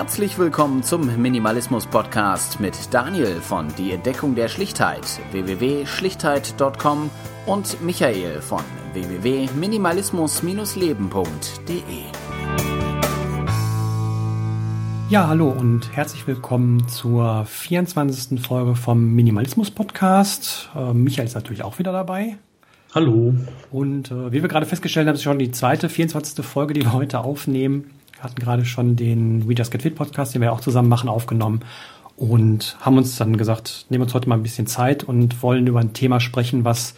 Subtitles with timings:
[0.00, 7.10] Herzlich willkommen zum Minimalismus Podcast mit Daniel von Die Entdeckung der Schlichtheit www.schlichtheit.com
[7.44, 8.62] und Michael von
[8.94, 11.82] www.minimalismus-leben.de.
[15.10, 18.40] Ja, hallo und herzlich willkommen zur 24.
[18.40, 20.70] Folge vom Minimalismus Podcast.
[20.74, 22.38] Äh, Michael ist natürlich auch wieder dabei.
[22.94, 23.34] Hallo.
[23.70, 26.42] Und äh, wie wir gerade festgestellt haben, ist schon die zweite, 24.
[26.44, 27.99] Folge, die wir heute aufnehmen.
[28.20, 31.08] Wir hatten gerade schon den We Just Get Fit Podcast, den wir auch zusammen machen,
[31.08, 31.60] aufgenommen
[32.18, 35.80] und haben uns dann gesagt, nehmen uns heute mal ein bisschen Zeit und wollen über
[35.80, 36.96] ein Thema sprechen, was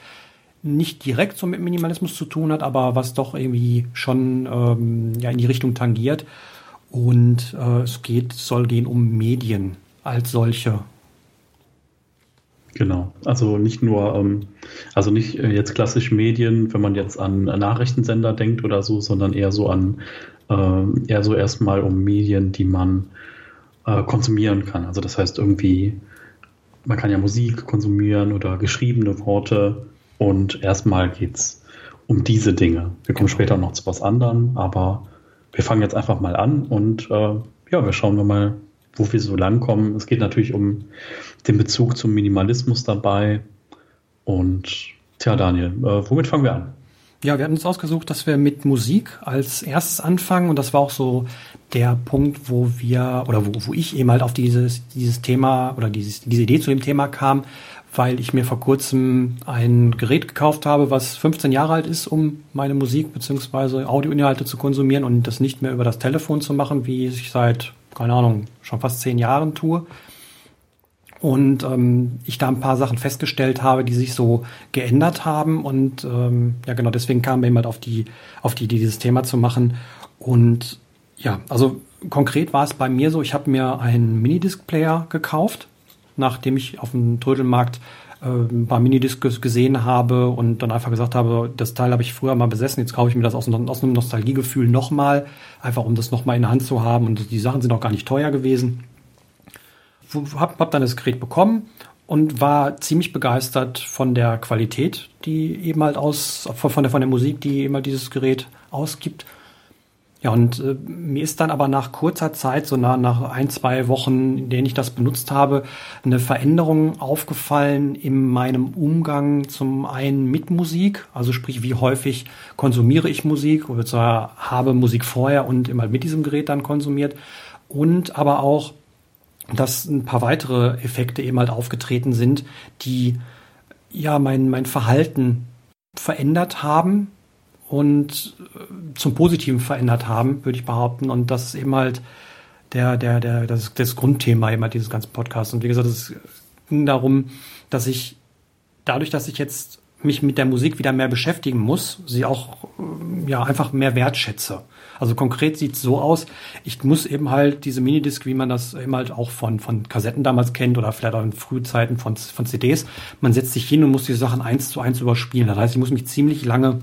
[0.64, 5.30] nicht direkt so mit Minimalismus zu tun hat, aber was doch irgendwie schon ähm, ja,
[5.30, 6.24] in die Richtung tangiert.
[6.90, 10.80] Und äh, es geht, soll gehen um Medien als solche.
[12.74, 14.48] Genau, also nicht nur, ähm,
[14.94, 19.34] also nicht äh, jetzt klassisch Medien, wenn man jetzt an Nachrichtensender denkt oder so, sondern
[19.34, 20.00] eher so an
[21.06, 23.06] eher so erstmal um Medien, die man
[23.86, 24.84] äh, konsumieren kann.
[24.84, 26.00] Also das heißt irgendwie,
[26.84, 29.86] man kann ja Musik konsumieren oder geschriebene Worte
[30.18, 31.62] und erstmal geht es
[32.06, 32.90] um diese Dinge.
[33.04, 33.36] Wir kommen genau.
[33.36, 35.06] später noch zu was anderem, aber
[35.52, 37.34] wir fangen jetzt einfach mal an und äh,
[37.70, 38.54] ja, wir schauen mal,
[38.94, 39.96] wo wir so langkommen.
[39.96, 40.84] Es geht natürlich um
[41.46, 43.40] den Bezug zum Minimalismus dabei.
[44.24, 44.68] Und
[45.18, 46.74] tja, Daniel, äh, womit fangen wir an?
[47.24, 50.50] Ja, wir hatten uns ausgesucht, dass wir mit Musik als erstes anfangen.
[50.50, 51.26] Und das war auch so
[51.72, 55.88] der Punkt, wo wir oder wo, wo ich eben halt auf dieses, dieses Thema oder
[55.88, 57.44] dieses, diese Idee zu dem Thema kam,
[57.94, 62.42] weil ich mir vor kurzem ein Gerät gekauft habe, was 15 Jahre alt ist, um
[62.54, 66.86] meine Musik beziehungsweise Audioinhalte zu konsumieren und das nicht mehr über das Telefon zu machen,
[66.86, 69.86] wie ich seit, keine Ahnung, schon fast zehn Jahren tue,
[71.22, 75.64] und ähm, ich da ein paar Sachen festgestellt habe, die sich so geändert haben.
[75.64, 78.04] Und ähm, ja genau deswegen kam mir jemand auf die
[78.42, 79.74] auf die Idee dieses Thema zu machen.
[80.18, 80.80] Und
[81.16, 81.80] ja also
[82.10, 85.68] konkret war es bei mir so ich habe mir einen Minidisc-Player gekauft
[86.16, 87.80] nachdem ich auf dem Trödelmarkt
[88.20, 92.12] äh, ein paar Minidiscs gesehen habe und dann einfach gesagt habe, das Teil habe ich
[92.12, 95.26] früher mal besessen, jetzt kaufe ich mir das aus, aus einem Nostalgiegefühl nochmal,
[95.60, 97.06] einfach um das nochmal in der Hand zu haben.
[97.06, 98.84] Und die Sachen sind auch gar nicht teuer gewesen
[100.14, 101.68] habe hab dann das Gerät bekommen
[102.06, 107.08] und war ziemlich begeistert von der Qualität, die eben halt aus, von der, von der
[107.08, 109.24] Musik, die eben halt dieses Gerät ausgibt.
[110.22, 113.88] Ja, und äh, mir ist dann aber nach kurzer Zeit, so nach, nach ein, zwei
[113.88, 115.64] Wochen, in denen ich das benutzt habe,
[116.04, 123.08] eine Veränderung aufgefallen in meinem Umgang zum einen mit Musik, also sprich, wie häufig konsumiere
[123.08, 123.68] ich Musik?
[123.68, 127.16] Oder zwar habe Musik vorher und immer mit diesem Gerät dann konsumiert.
[127.68, 128.74] Und aber auch
[129.54, 132.44] dass ein paar weitere Effekte eben halt aufgetreten sind,
[132.82, 133.18] die
[133.90, 135.46] ja mein, mein Verhalten
[135.94, 137.08] verändert haben
[137.68, 141.10] und äh, zum Positiven verändert haben, würde ich behaupten.
[141.10, 142.02] Und das ist eben halt
[142.72, 145.52] der, der, der, das, das Grundthema eben halt dieses ganzen Podcasts.
[145.52, 146.14] Und wie gesagt, es
[146.68, 147.30] ging darum,
[147.70, 148.16] dass ich
[148.84, 153.30] dadurch, dass ich jetzt mich mit der Musik wieder mehr beschäftigen muss, sie auch äh,
[153.30, 154.62] ja einfach mehr wertschätze.
[155.02, 156.26] Also konkret sieht es so aus,
[156.62, 160.22] ich muss eben halt diese Minidisc, wie man das eben halt auch von, von Kassetten
[160.22, 162.86] damals kennt oder vielleicht auch in Frühzeiten von, von CDs,
[163.20, 165.48] man setzt sich hin und muss die Sachen eins zu eins überspielen.
[165.48, 166.78] Das heißt, ich muss mich ziemlich lange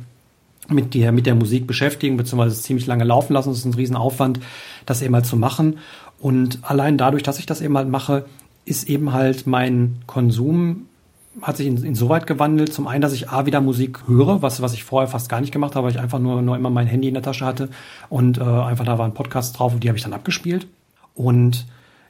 [0.68, 3.52] mit der, mit der Musik beschäftigen, beziehungsweise ziemlich lange laufen lassen.
[3.52, 4.41] Das ist ein Riesenaufwand,
[4.85, 5.78] das eben halt zu machen.
[6.19, 8.25] Und allein dadurch, dass ich das eben halt mache,
[8.66, 10.88] ist eben halt mein Konsum
[11.41, 12.73] hat sich in, insoweit gewandelt.
[12.73, 15.51] Zum einen, dass ich A wieder Musik höre, was, was ich vorher fast gar nicht
[15.51, 17.69] gemacht habe, weil ich einfach nur, nur immer mein Handy in der Tasche hatte
[18.09, 20.67] und äh, einfach da waren Podcasts drauf und die habe ich dann abgespielt.
[21.16, 21.66] Und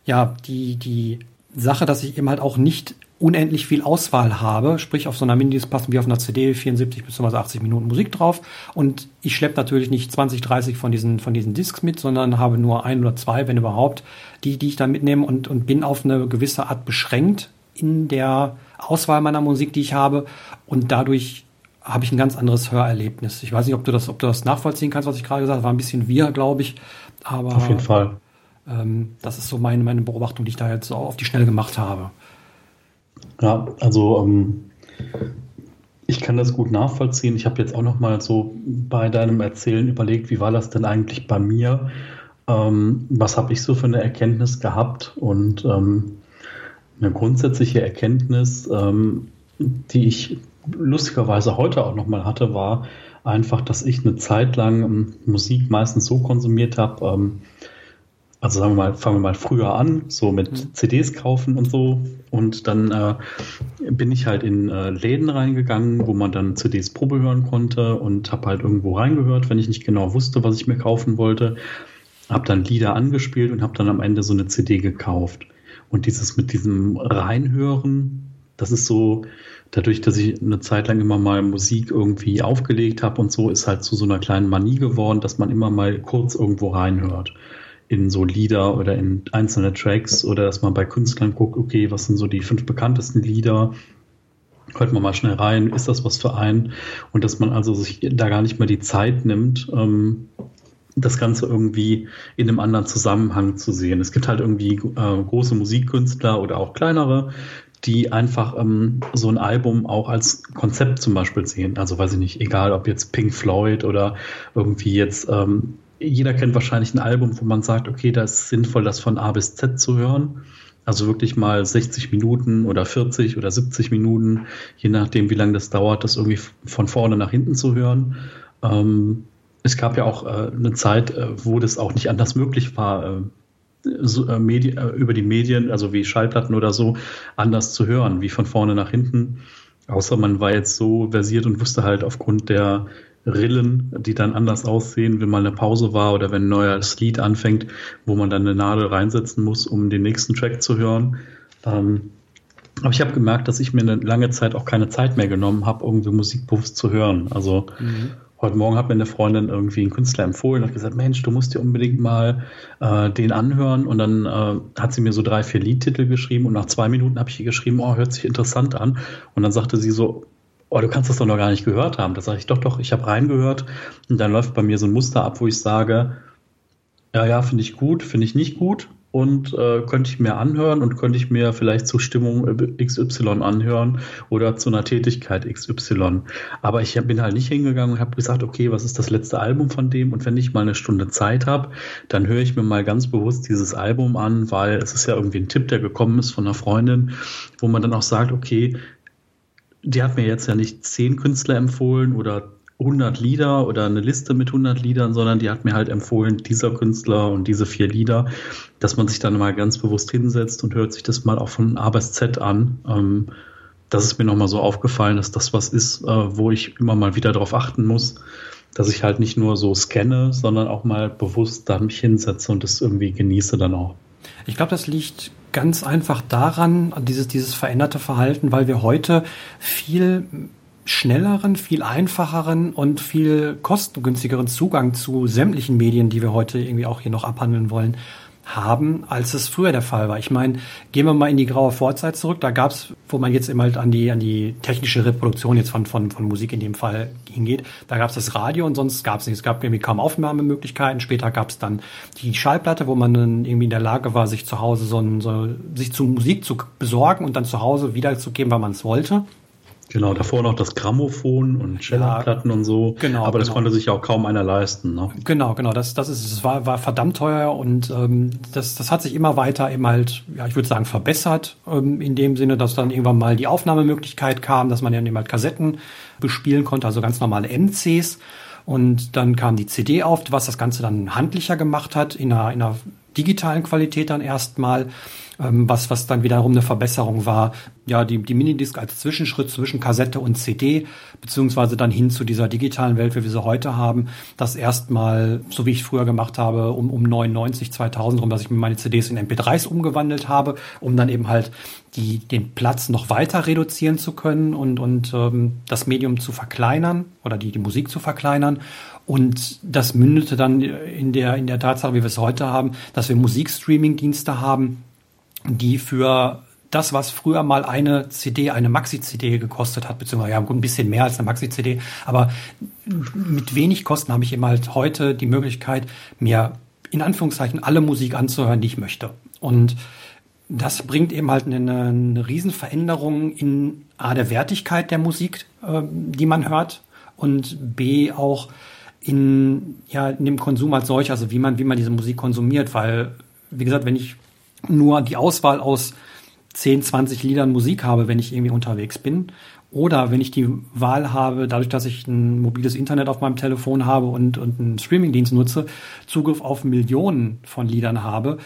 [0.06, 1.20] ja, die, die
[1.56, 5.36] Sache, dass ich eben halt auch nicht unendlich viel Auswahl habe, sprich auf so einer
[5.36, 8.42] Minidisc passen wie auf einer CD 74 bis 80 Minuten Musik drauf
[8.74, 12.58] und ich schleppe natürlich nicht 20, 30 von diesen, von diesen Discs mit, sondern habe
[12.58, 14.04] nur ein oder zwei, wenn überhaupt,
[14.46, 18.56] die, die ich dann mitnehme und, und bin auf eine gewisse Art beschränkt in der
[18.80, 20.26] Auswahl meiner Musik, die ich habe.
[20.66, 21.46] Und dadurch
[21.82, 23.44] habe ich ein ganz anderes Hörerlebnis.
[23.44, 25.58] Ich weiß nicht, ob du das, ob du das nachvollziehen kannst, was ich gerade gesagt
[25.58, 25.64] habe.
[25.64, 26.76] War ein bisschen wir, glaube ich.
[27.24, 28.18] Aber auf jeden Fall.
[28.68, 31.46] Ähm, das ist so meine, meine Beobachtung, die ich da jetzt so auf die Schnelle
[31.46, 32.12] gemacht habe.
[33.42, 34.72] Ja, also ähm,
[36.06, 37.36] ich kann das gut nachvollziehen.
[37.36, 40.86] Ich habe jetzt auch noch mal so bei deinem Erzählen überlegt, wie war das denn
[40.86, 41.90] eigentlich bei mir?
[42.48, 45.14] Ähm, was habe ich so für eine Erkenntnis gehabt?
[45.18, 46.19] Und ähm,
[47.00, 50.38] eine grundsätzliche Erkenntnis, ähm, die ich
[50.72, 52.88] lustigerweise heute auch nochmal hatte, war
[53.24, 57.42] einfach, dass ich eine Zeit lang ähm, Musik meistens so konsumiert habe, ähm,
[58.42, 60.74] also sagen wir mal, fangen wir mal früher an, so mit mhm.
[60.74, 62.00] CDs kaufen und so.
[62.32, 63.16] Und dann äh,
[63.92, 68.32] bin ich halt in äh, Läden reingegangen, wo man dann CDs Probe hören konnte und
[68.32, 71.58] habe halt irgendwo reingehört, wenn ich nicht genau wusste, was ich mir kaufen wollte.
[72.30, 75.46] habe dann Lieder angespielt und habe dann am Ende so eine CD gekauft.
[75.90, 79.24] Und dieses mit diesem Reinhören, das ist so,
[79.72, 83.68] dadurch, dass ich eine Zeit lang immer mal Musik irgendwie aufgelegt habe und so, ist
[83.68, 87.34] halt zu so einer kleinen Manie geworden, dass man immer mal kurz irgendwo reinhört
[87.88, 92.06] in so Lieder oder in einzelne Tracks oder dass man bei Künstlern guckt, okay, was
[92.06, 93.74] sind so die fünf bekanntesten Lieder,
[94.76, 96.74] hört man mal schnell rein, ist das was für einen?
[97.12, 100.30] Und dass man also sich da gar nicht mehr die Zeit nimmt, ähm,
[100.96, 104.02] das Ganze irgendwie in einem anderen Zusammenhang zu sehen.
[104.02, 107.32] Es gibt halt irgendwie äh, große Musikkünstler oder auch kleinere,
[107.86, 111.78] die einfach ähm, so ein Album auch als Konzept zum Beispiel sehen.
[111.78, 114.16] Also weiß ich nicht, egal ob jetzt Pink Floyd oder
[114.56, 118.84] irgendwie jetzt, ähm, jeder kennt wahrscheinlich ein Album, wo man sagt, okay, da ist sinnvoll,
[118.84, 120.44] das von A bis Z zu hören.
[120.86, 124.48] Also wirklich mal 60 Minuten oder 40 oder 70 Minuten,
[124.78, 128.16] je nachdem, wie lange das dauert, das irgendwie von vorne nach hinten zu hören.
[128.64, 129.26] Ähm,
[129.64, 133.06] es gab ja auch äh, eine Zeit, äh, wo das auch nicht anders möglich war,
[133.06, 133.22] äh,
[134.02, 136.98] so, äh, Medi über die Medien, also wie Schallplatten oder so,
[137.36, 139.42] anders zu hören, wie von vorne nach hinten.
[139.88, 142.88] Außer man war jetzt so versiert und wusste halt aufgrund der
[143.26, 147.20] Rillen, die dann anders aussehen, wenn mal eine Pause war oder wenn ein neues Lied
[147.20, 147.68] anfängt,
[148.06, 151.18] wo man dann eine Nadel reinsetzen muss, um den nächsten Track zu hören.
[151.66, 152.12] Ähm,
[152.82, 155.66] aber ich habe gemerkt, dass ich mir eine lange Zeit auch keine Zeit mehr genommen
[155.66, 157.28] habe, irgendwie Musik bewusst zu hören.
[157.32, 158.12] Also mhm.
[158.42, 161.54] Heute Morgen hat mir eine Freundin irgendwie einen Künstler empfohlen und gesagt, Mensch, du musst
[161.54, 162.46] dir unbedingt mal
[162.80, 163.86] äh, den anhören.
[163.86, 167.20] Und dann äh, hat sie mir so drei, vier Liedtitel geschrieben und nach zwei Minuten
[167.20, 168.98] habe ich ihr geschrieben, oh, hört sich interessant an.
[169.36, 170.24] Und dann sagte sie so,
[170.70, 172.14] oh, du kannst das doch noch gar nicht gehört haben.
[172.14, 173.66] Da sage ich, doch, doch, ich habe reingehört.
[174.10, 176.16] Und dann läuft bei mir so ein Muster ab, wo ich sage,
[177.14, 180.82] ja, ja, finde ich gut, finde ich nicht gut und äh, könnte ich mir anhören
[180.82, 182.46] und könnte ich mir vielleicht zur Stimmung
[182.78, 186.22] XY anhören oder zu einer Tätigkeit XY.
[186.62, 189.70] Aber ich bin halt nicht hingegangen und habe gesagt, okay, was ist das letzte Album
[189.72, 190.14] von dem?
[190.14, 191.70] Und wenn ich mal eine Stunde Zeit habe,
[192.08, 195.40] dann höre ich mir mal ganz bewusst dieses Album an, weil es ist ja irgendwie
[195.40, 197.14] ein Tipp, der gekommen ist von einer Freundin,
[197.58, 198.78] wo man dann auch sagt, okay,
[199.82, 204.34] die hat mir jetzt ja nicht zehn Künstler empfohlen oder 100 Lieder oder eine Liste
[204.34, 208.26] mit 100 Liedern, sondern die hat mir halt empfohlen, dieser Künstler und diese vier Lieder,
[208.80, 211.78] dass man sich dann mal ganz bewusst hinsetzt und hört sich das mal auch von
[211.78, 212.80] A bis Z an.
[212.88, 213.28] Ähm,
[213.90, 217.16] das ist mir nochmal so aufgefallen, dass das was ist, äh, wo ich immer mal
[217.16, 218.16] wieder darauf achten muss,
[218.74, 222.64] dass ich halt nicht nur so scanne, sondern auch mal bewusst da mich hinsetze und
[222.64, 223.96] das irgendwie genieße dann auch.
[224.46, 229.24] Ich glaube, das liegt ganz einfach daran, dieses, dieses veränderte Verhalten, weil wir heute
[229.60, 230.28] viel
[230.90, 237.02] schnelleren, viel einfacheren und viel kostengünstigeren Zugang zu sämtlichen Medien, die wir heute irgendwie auch
[237.02, 237.96] hier noch abhandeln wollen,
[238.44, 240.18] haben, als es früher der Fall war.
[240.18, 240.56] Ich meine,
[240.92, 242.42] gehen wir mal in die graue Vorzeit zurück.
[242.42, 245.70] Da gab es, wo man jetzt eben halt an die, an die technische Reproduktion jetzt
[245.70, 249.04] von, von, von Musik in dem Fall hingeht, da gab es das Radio und sonst
[249.04, 249.36] gab es nicht.
[249.36, 251.02] Es gab irgendwie kaum Aufnahmemöglichkeiten.
[251.02, 251.82] Später gab es dann
[252.24, 255.50] die Schallplatte, wo man dann irgendwie in der Lage war, sich zu Hause so, so
[255.76, 259.26] sich zu Musik zu besorgen und dann zu Hause wiederzugeben, weil man es wollte.
[259.92, 262.96] Genau, davor noch das Grammophon und Celloplatten ja, und so.
[263.00, 263.26] Genau.
[263.26, 263.56] Aber das genau.
[263.56, 264.94] konnte sich ja auch kaum einer leisten.
[264.94, 265.10] Ne?
[265.24, 265.74] Genau, genau.
[265.74, 269.36] Das, das ist, es war, war verdammt teuer und ähm, das, das hat sich immer
[269.36, 271.58] weiter eben halt, ja, ich würde sagen, verbessert.
[271.68, 275.18] Ähm, in dem Sinne, dass dann irgendwann mal die Aufnahmemöglichkeit kam, dass man ja eben
[275.18, 275.80] halt Kassetten
[276.20, 278.20] bespielen konnte, also ganz normale MCs.
[278.66, 282.52] Und dann kam die CD auf, was das Ganze dann handlicher gemacht hat, in einer,
[282.52, 282.76] in einer
[283.20, 284.88] digitalen Qualität dann erstmal.
[285.42, 287.54] Ähm, was, was dann wiederum eine Verbesserung war.
[287.86, 290.86] Ja, die, die Minidisc als Zwischenschritt zwischen Kassette und CD,
[291.22, 295.66] beziehungsweise dann hin zu dieser digitalen Welt, wie wir sie heute haben, das erstmal, so
[295.66, 299.10] wie ich früher gemacht habe, um, um 99, 2000 rum, dass ich mir meine CDs
[299.10, 301.52] in MP3s umgewandelt habe, um dann eben halt
[301.96, 307.06] die, den Platz noch weiter reduzieren zu können und, und ähm, das Medium zu verkleinern
[307.24, 308.60] oder die, die Musik zu verkleinern.
[309.10, 313.10] Und das mündete dann in der, in der Tatsache, wie wir es heute haben, dass
[313.10, 314.84] wir Musikstreaming-Dienste haben,
[315.48, 320.62] die für das, was früher mal eine CD, eine Maxi-CD gekostet hat, beziehungsweise ja, ein
[320.62, 322.30] bisschen mehr als eine Maxi-CD, aber
[322.86, 325.88] mit wenig Kosten habe ich eben halt heute die Möglichkeit,
[326.20, 326.54] mir
[326.92, 329.10] in Anführungszeichen alle Musik anzuhören, die ich möchte.
[329.40, 329.76] Und
[330.50, 336.28] das bringt eben halt eine, eine Riesenveränderung in A, der Wertigkeit der Musik, äh, die
[336.28, 336.84] man hört,
[337.18, 338.50] und B, auch
[339.10, 342.74] in, ja, in dem Konsum als solch, also wie man, wie man diese Musik konsumiert,
[342.74, 343.16] weil,
[343.52, 344.16] wie gesagt, wenn ich
[344.68, 345.94] nur die Auswahl aus
[346.54, 349.32] 10, 20 Liedern Musik habe, wenn ich irgendwie unterwegs bin.
[349.72, 353.86] Oder wenn ich die Wahl habe, dadurch, dass ich ein mobiles Internet auf meinem Telefon
[353.86, 355.68] habe und, und einen Streamingdienst nutze,
[356.08, 358.40] Zugriff auf Millionen von Liedern habe.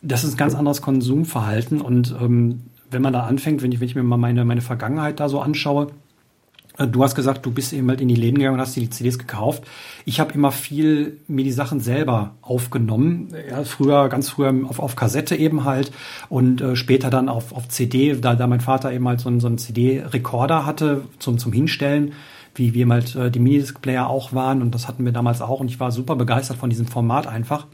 [0.00, 1.82] Das ist ein ganz anderes Konsumverhalten.
[1.82, 5.20] Und ähm, wenn man da anfängt, wenn ich, wenn ich mir mal meine, meine Vergangenheit
[5.20, 5.88] da so anschaue,
[6.78, 8.90] du hast gesagt, du bist eben halt in die Läden gegangen und hast dir die
[8.90, 9.64] CDs gekauft.
[10.04, 13.28] Ich habe immer viel mir die Sachen selber aufgenommen.
[13.50, 15.92] Ja, früher, ganz früher auf, auf Kassette eben halt
[16.28, 19.40] und äh, später dann auf, auf CD, da, da mein Vater eben halt so, einen,
[19.40, 22.12] so einen CD-Rekorder hatte zum, zum Hinstellen,
[22.54, 25.68] wie, eben halt äh, die Minidisc-Player auch waren und das hatten wir damals auch und
[25.68, 27.66] ich war super begeistert von diesem Format einfach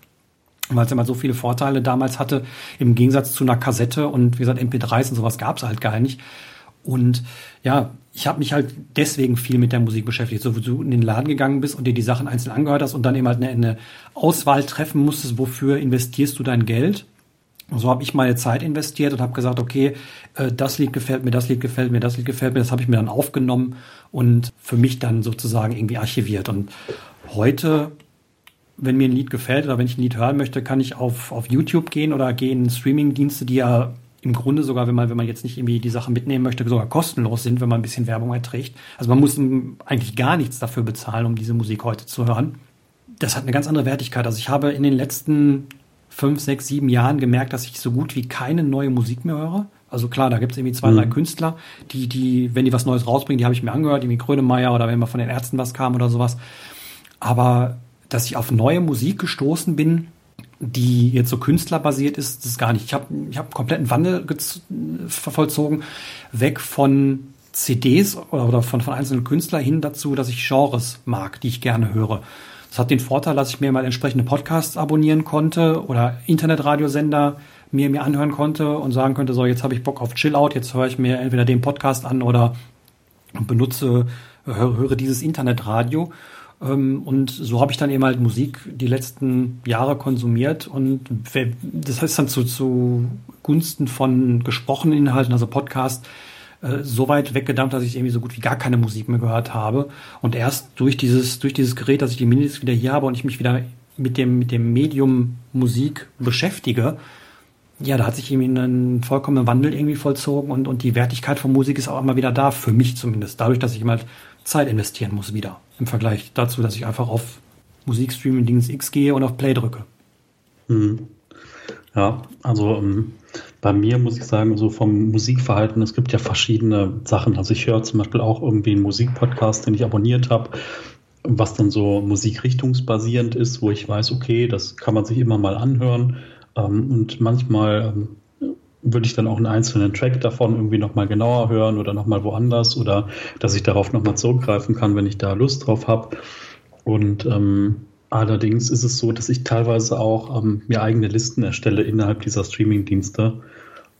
[0.70, 2.44] weil es immer so viele Vorteile damals hatte,
[2.78, 5.98] im Gegensatz zu einer Kassette und wie gesagt MP3s und sowas gab es halt gar
[5.98, 6.20] nicht.
[6.84, 7.22] Und
[7.62, 10.42] ja, ich habe mich halt deswegen viel mit der Musik beschäftigt.
[10.42, 12.94] So, wo du in den Laden gegangen bist und dir die Sachen einzeln angehört hast
[12.94, 13.78] und dann eben halt eine, eine
[14.12, 17.06] Auswahl treffen musstest, wofür investierst du dein Geld.
[17.70, 19.94] Und so habe ich meine Zeit investiert und habe gesagt, okay,
[20.34, 22.58] äh, das Lied gefällt mir, das Lied gefällt mir, das Lied gefällt mir.
[22.58, 23.76] Das habe ich mir dann aufgenommen
[24.10, 26.48] und für mich dann sozusagen irgendwie archiviert.
[26.48, 26.72] Und
[27.28, 27.92] heute,
[28.78, 31.30] wenn mir ein Lied gefällt oder wenn ich ein Lied hören möchte, kann ich auf,
[31.30, 35.16] auf YouTube gehen oder gehen in Streamingdienste, die ja im Grunde sogar, wenn man, wenn
[35.16, 38.06] man jetzt nicht irgendwie die Sache mitnehmen möchte, sogar kostenlos sind, wenn man ein bisschen
[38.06, 38.76] Werbung erträgt.
[38.96, 39.38] Also man muss
[39.84, 42.56] eigentlich gar nichts dafür bezahlen, um diese Musik heute zu hören.
[43.20, 44.26] Das hat eine ganz andere Wertigkeit.
[44.26, 45.66] Also ich habe in den letzten
[46.08, 49.66] fünf, sechs, sieben Jahren gemerkt, dass ich so gut wie keine neue Musik mehr höre.
[49.90, 50.96] Also klar, da gibt es irgendwie zwei, mhm.
[50.96, 51.56] drei Künstler,
[51.92, 54.88] die, die, wenn die was Neues rausbringen, die habe ich mir angehört, irgendwie Grönemeyer oder
[54.88, 56.36] wenn mal von den Ärzten was kam oder sowas.
[57.20, 60.08] Aber dass ich auf neue Musik gestoßen bin,
[60.60, 62.84] die jetzt so künstlerbasiert ist, das ist gar nicht.
[62.84, 64.26] Ich habe ich hab einen kompletten Wandel
[65.08, 65.82] vollzogen,
[66.32, 71.48] weg von CDs oder von, von einzelnen Künstlern hin dazu, dass ich Genres mag, die
[71.48, 72.22] ich gerne höre.
[72.70, 77.36] Das hat den Vorteil, dass ich mir mal entsprechende Podcasts abonnieren konnte oder Internetradiosender
[77.70, 80.74] mir, mir anhören konnte und sagen könnte, so, jetzt habe ich Bock auf Chillout, jetzt
[80.74, 82.54] höre ich mir entweder den Podcast an oder
[83.32, 84.06] benutze,
[84.44, 86.12] höre, höre dieses Internetradio.
[86.60, 91.00] Ähm, und so habe ich dann eben halt Musik die letzten Jahre konsumiert und
[91.62, 93.08] das heißt dann zu, zu
[93.42, 96.06] Gunsten von gesprochenen Inhalten, also Podcast,
[96.60, 99.54] äh, so weit weggedampft, dass ich irgendwie so gut wie gar keine Musik mehr gehört
[99.54, 99.88] habe.
[100.20, 103.14] Und erst durch dieses, durch dieses Gerät, dass ich die Minis wieder hier habe und
[103.14, 103.62] ich mich wieder
[103.96, 106.96] mit dem, mit dem Medium Musik beschäftige,
[107.80, 111.52] ja, da hat sich irgendwie ein vollkommener Wandel irgendwie vollzogen und, und die Wertigkeit von
[111.52, 113.40] Musik ist auch immer wieder da, für mich zumindest.
[113.40, 114.00] Dadurch, dass ich mal
[114.48, 115.60] Zeit investieren muss wieder.
[115.78, 117.38] Im Vergleich dazu, dass ich einfach auf
[117.86, 119.84] Musikstreaming-Dings X gehe und auf Play drücke.
[120.68, 121.08] Hm.
[121.94, 123.12] Ja, also ähm,
[123.60, 127.36] bei mir muss ich sagen, so vom Musikverhalten, es gibt ja verschiedene Sachen.
[127.36, 130.50] Also ich höre zum Beispiel auch irgendwie einen Musikpodcast, den ich abonniert habe,
[131.24, 135.56] was dann so musikrichtungsbasierend ist, wo ich weiß, okay, das kann man sich immer mal
[135.56, 136.18] anhören.
[136.56, 138.08] Ähm, und manchmal ähm,
[138.92, 142.76] würde ich dann auch einen einzelnen Track davon irgendwie nochmal genauer hören oder nochmal woanders
[142.76, 146.16] oder dass ich darauf nochmal zurückgreifen kann, wenn ich da Lust drauf habe.
[146.84, 151.82] Und ähm, allerdings ist es so, dass ich teilweise auch ähm, mir eigene Listen erstelle
[151.82, 153.40] innerhalb dieser Streaming-Dienste.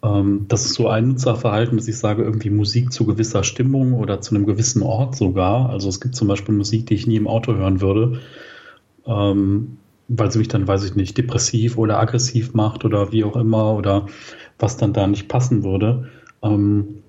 [0.03, 4.21] Ähm, das ist so ein Nutzerverhalten, dass ich sage, irgendwie Musik zu gewisser Stimmung oder
[4.21, 5.71] zu einem gewissen Ort sogar.
[5.71, 8.21] Also es gibt zum Beispiel Musik, die ich nie im Auto hören würde.
[9.07, 9.79] Ähm,
[10.09, 13.75] weil sie mich dann, weiß ich nicht, depressiv oder aggressiv macht oder wie auch immer
[13.75, 14.07] oder
[14.59, 16.09] was dann da nicht passen würde.
[16.43, 17.03] Ähm,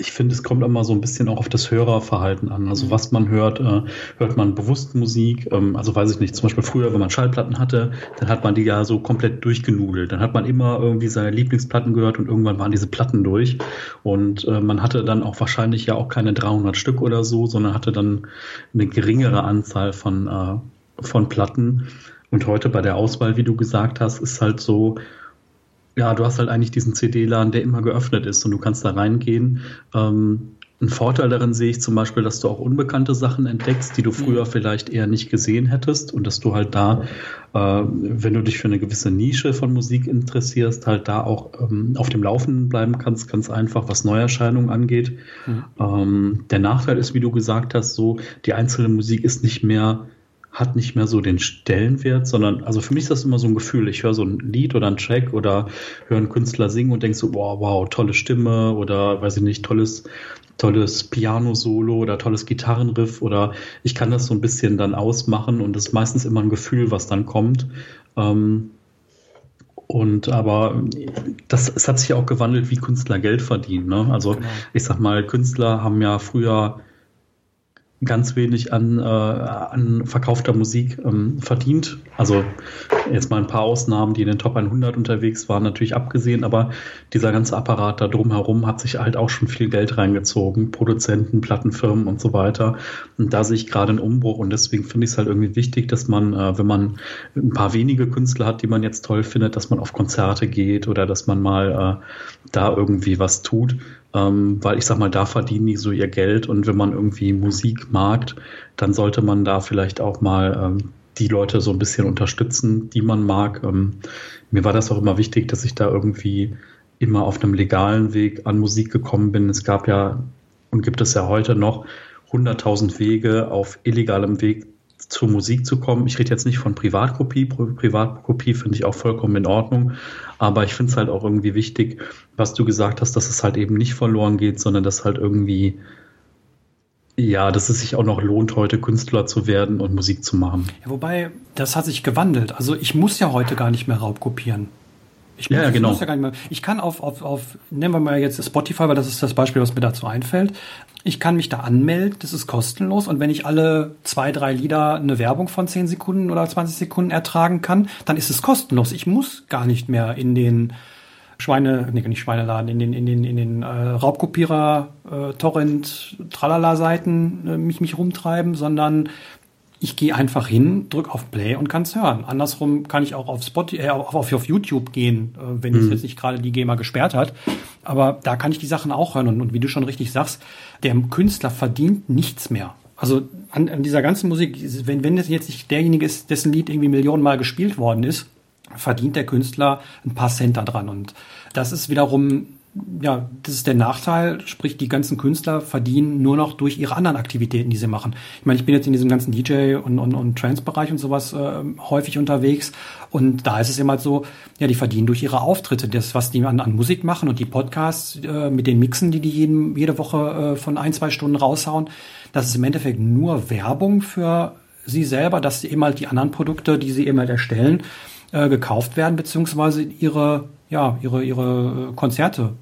[0.00, 2.68] ich finde, es kommt immer so ein bisschen auch auf das Hörerverhalten an.
[2.68, 3.82] Also was man hört, äh,
[4.16, 5.48] hört man bewusst Musik.
[5.52, 8.54] Ähm, also weiß ich nicht, zum Beispiel früher, wenn man Schallplatten hatte, dann hat man
[8.54, 10.10] die ja so komplett durchgenudelt.
[10.12, 13.58] Dann hat man immer irgendwie seine Lieblingsplatten gehört und irgendwann waren diese Platten durch.
[14.02, 17.74] Und äh, man hatte dann auch wahrscheinlich ja auch keine 300 Stück oder so, sondern
[17.74, 18.26] hatte dann
[18.72, 21.88] eine geringere Anzahl von, äh, von Platten.
[22.30, 24.96] Und heute bei der Auswahl, wie du gesagt hast, ist halt so,
[25.96, 28.90] ja, du hast halt eigentlich diesen CD-Laden, der immer geöffnet ist und du kannst da
[28.90, 29.60] reingehen.
[29.94, 30.52] Ähm,
[30.82, 34.12] ein Vorteil darin sehe ich zum Beispiel, dass du auch unbekannte Sachen entdeckst, die du
[34.12, 34.50] früher mhm.
[34.50, 37.02] vielleicht eher nicht gesehen hättest und dass du halt da,
[37.52, 41.96] äh, wenn du dich für eine gewisse Nische von Musik interessierst, halt da auch ähm,
[41.98, 45.18] auf dem Laufenden bleiben kannst, ganz einfach, was Neuerscheinungen angeht.
[45.46, 45.64] Mhm.
[45.78, 50.06] Ähm, der Nachteil ist, wie du gesagt hast, so, die einzelne Musik ist nicht mehr
[50.52, 53.54] hat nicht mehr so den Stellenwert, sondern, also für mich ist das immer so ein
[53.54, 55.68] Gefühl, ich höre so ein Lied oder einen Track oder
[56.08, 59.64] höre einen Künstler singen und denke so, wow, wow, tolle Stimme oder, weiß ich nicht,
[59.64, 60.04] tolles,
[60.58, 63.52] tolles Piano-Solo oder tolles Gitarrenriff oder
[63.84, 66.90] ich kann das so ein bisschen dann ausmachen und es ist meistens immer ein Gefühl,
[66.90, 67.66] was dann kommt.
[68.16, 68.70] Ähm,
[69.86, 70.84] und aber
[71.48, 73.88] das, es hat sich ja auch gewandelt, wie Künstler Geld verdienen.
[73.88, 74.08] Ne?
[74.12, 74.46] Also genau.
[74.72, 76.80] ich sag mal, Künstler haben ja früher
[78.02, 81.98] ganz wenig an, äh, an verkaufter Musik ähm, verdient.
[82.16, 82.42] Also
[83.12, 86.70] jetzt mal ein paar Ausnahmen, die in den Top 100 unterwegs waren, natürlich abgesehen, aber
[87.12, 90.70] dieser ganze Apparat da drumherum hat sich halt auch schon viel Geld reingezogen.
[90.70, 92.78] Produzenten, Plattenfirmen und so weiter.
[93.18, 95.88] Und da sehe ich gerade einen Umbruch und deswegen finde ich es halt irgendwie wichtig,
[95.88, 96.96] dass man, äh, wenn man
[97.36, 100.88] ein paar wenige Künstler hat, die man jetzt toll findet, dass man auf Konzerte geht
[100.88, 103.76] oder dass man mal äh, da irgendwie was tut
[104.14, 107.32] ähm, weil ich sag mal, da verdienen die so ihr Geld und wenn man irgendwie
[107.32, 108.34] Musik mag,
[108.76, 113.02] dann sollte man da vielleicht auch mal ähm, die Leute so ein bisschen unterstützen, die
[113.02, 113.62] man mag.
[113.62, 113.94] Ähm,
[114.50, 116.56] mir war das auch immer wichtig, dass ich da irgendwie
[116.98, 119.48] immer auf einem legalen Weg an Musik gekommen bin.
[119.48, 120.22] Es gab ja
[120.70, 121.86] und gibt es ja heute noch
[122.32, 124.66] 100.000 Wege auf illegalem Weg
[125.10, 126.06] zur Musik zu kommen.
[126.06, 127.44] Ich rede jetzt nicht von Privatkopie.
[127.44, 129.92] Privatkopie finde ich auch vollkommen in Ordnung.
[130.38, 132.00] Aber ich finde es halt auch irgendwie wichtig,
[132.36, 135.80] was du gesagt hast, dass es halt eben nicht verloren geht, sondern dass halt irgendwie,
[137.16, 140.68] ja, dass es sich auch noch lohnt, heute Künstler zu werden und Musik zu machen.
[140.84, 142.52] Ja, wobei, das hat sich gewandelt.
[142.52, 144.68] Also ich muss ja heute gar nicht mehr Raubkopieren.
[145.40, 145.92] Ich, ja, ja, genau.
[145.92, 146.32] ja gar nicht mehr.
[146.50, 149.62] Ich kann auf, auf, auf, nennen wir mal jetzt Spotify, weil das ist das Beispiel,
[149.62, 150.52] was mir dazu einfällt.
[151.02, 153.08] Ich kann mich da anmelden, das ist kostenlos.
[153.08, 157.10] Und wenn ich alle zwei, drei Lieder eine Werbung von 10 Sekunden oder 20 Sekunden
[157.10, 158.92] ertragen kann, dann ist es kostenlos.
[158.92, 160.74] Ich muss gar nicht mehr in den
[161.40, 167.48] Schweine, nee, nicht Schweineladen, in den, in den, in den äh, Raubkopierer, äh, Torrent, Tralala-Seiten
[167.48, 169.08] äh, mich, mich rumtreiben, sondern
[169.82, 172.24] ich gehe einfach hin, drücke auf Play und kann es hören.
[172.26, 175.80] Andersrum kann ich auch auf Spotify, äh, auf, auf, YouTube gehen, äh, wenn mhm.
[175.80, 177.32] es jetzt nicht gerade die GEMA gesperrt hat.
[177.82, 179.26] Aber da kann ich die Sachen auch hören.
[179.26, 180.42] Und, und, wie du schon richtig sagst,
[180.82, 182.74] der Künstler verdient nichts mehr.
[182.94, 186.68] Also an, an dieser ganzen Musik, wenn, wenn das jetzt nicht derjenige ist, dessen Lied
[186.68, 188.26] irgendwie Millionenmal gespielt worden ist,
[188.76, 190.90] verdient der Künstler ein paar Cent daran.
[190.90, 191.14] Und
[191.54, 192.46] das ist wiederum
[193.02, 197.16] ja, das ist der Nachteil, sprich die ganzen Künstler verdienen nur noch durch ihre anderen
[197.16, 198.14] Aktivitäten, die sie machen.
[198.38, 201.32] Ich meine, ich bin jetzt in diesem ganzen DJ und, und, und Trance-Bereich und sowas
[201.32, 202.70] äh, häufig unterwegs
[203.10, 204.24] und da ist es immer halt so,
[204.60, 207.44] ja, die verdienen durch ihre Auftritte, das, was die an, an Musik machen und die
[207.44, 211.36] Podcasts äh, mit den Mixen, die die jeden, jede Woche äh, von ein, zwei Stunden
[211.36, 211.90] raushauen,
[212.32, 214.54] das ist im Endeffekt nur Werbung für
[214.86, 217.82] sie selber, dass sie eben halt die anderen Produkte, die sie eben halt erstellen,
[218.30, 222.54] äh, gekauft werden, beziehungsweise ihre ja, ihre, ihre Konzerte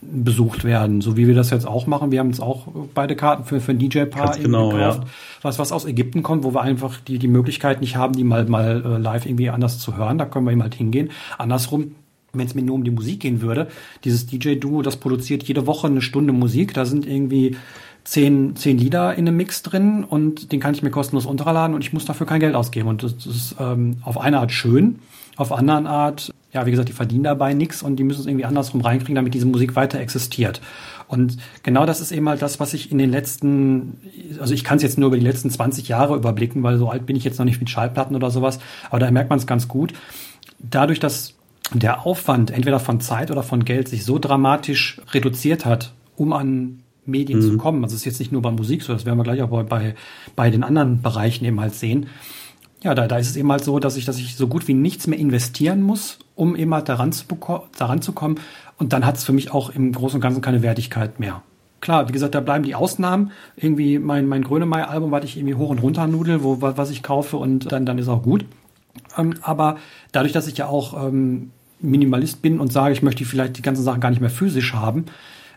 [0.00, 2.12] besucht werden, so wie wir das jetzt auch machen.
[2.12, 5.08] Wir haben jetzt auch beide Karten für, für ein DJ-Paar genau, gekauft, ja.
[5.42, 8.44] was, was aus Ägypten kommt, wo wir einfach die, die Möglichkeit nicht haben, die mal,
[8.46, 10.18] mal äh, live irgendwie anders zu hören.
[10.18, 11.10] Da können wir eben halt hingehen.
[11.38, 11.96] Andersrum,
[12.32, 13.68] wenn es mir nur um die Musik gehen würde,
[14.04, 16.74] dieses DJ-Duo, das produziert jede Woche eine Stunde Musik.
[16.74, 17.56] Da sind irgendwie
[18.04, 21.82] zehn, zehn Lieder in einem Mix drin und den kann ich mir kostenlos unterladen und
[21.82, 22.88] ich muss dafür kein Geld ausgeben.
[22.88, 25.00] Und das, ist ähm, auf eine Art schön,
[25.36, 28.46] auf anderen Art ja, wie gesagt, die verdienen dabei nichts und die müssen es irgendwie
[28.46, 30.62] andersrum reinkriegen, damit diese Musik weiter existiert.
[31.06, 33.98] Und genau das ist eben halt das, was ich in den letzten,
[34.40, 37.04] also ich kann es jetzt nur über die letzten 20 Jahre überblicken, weil so alt
[37.04, 39.68] bin ich jetzt noch nicht mit Schallplatten oder sowas, aber da merkt man es ganz
[39.68, 39.92] gut.
[40.58, 41.34] Dadurch, dass
[41.74, 46.80] der Aufwand entweder von Zeit oder von Geld sich so dramatisch reduziert hat, um an
[47.04, 47.42] Medien mhm.
[47.42, 47.84] zu kommen.
[47.84, 49.94] Also es ist jetzt nicht nur bei Musik so, das werden wir gleich auch bei,
[50.34, 52.06] bei den anderen Bereichen eben halt sehen
[52.86, 54.74] ja, da, da ist es eben halt so, dass ich, dass ich so gut wie
[54.74, 57.24] nichts mehr investieren muss, um eben halt daran zu,
[57.76, 58.38] daran zu kommen.
[58.78, 61.42] Und dann hat es für mich auch im Großen und Ganzen keine Wertigkeit mehr.
[61.80, 63.32] Klar, wie gesagt, da bleiben die Ausnahmen.
[63.56, 67.38] Irgendwie mein, mein Grönemeyer-Album, was ich irgendwie hoch und runter nudel, wo, was ich kaufe
[67.38, 68.44] und dann, dann ist auch gut.
[69.18, 69.78] Ähm, aber
[70.12, 73.82] dadurch, dass ich ja auch ähm, Minimalist bin und sage, ich möchte vielleicht die ganzen
[73.82, 75.06] Sachen gar nicht mehr physisch haben,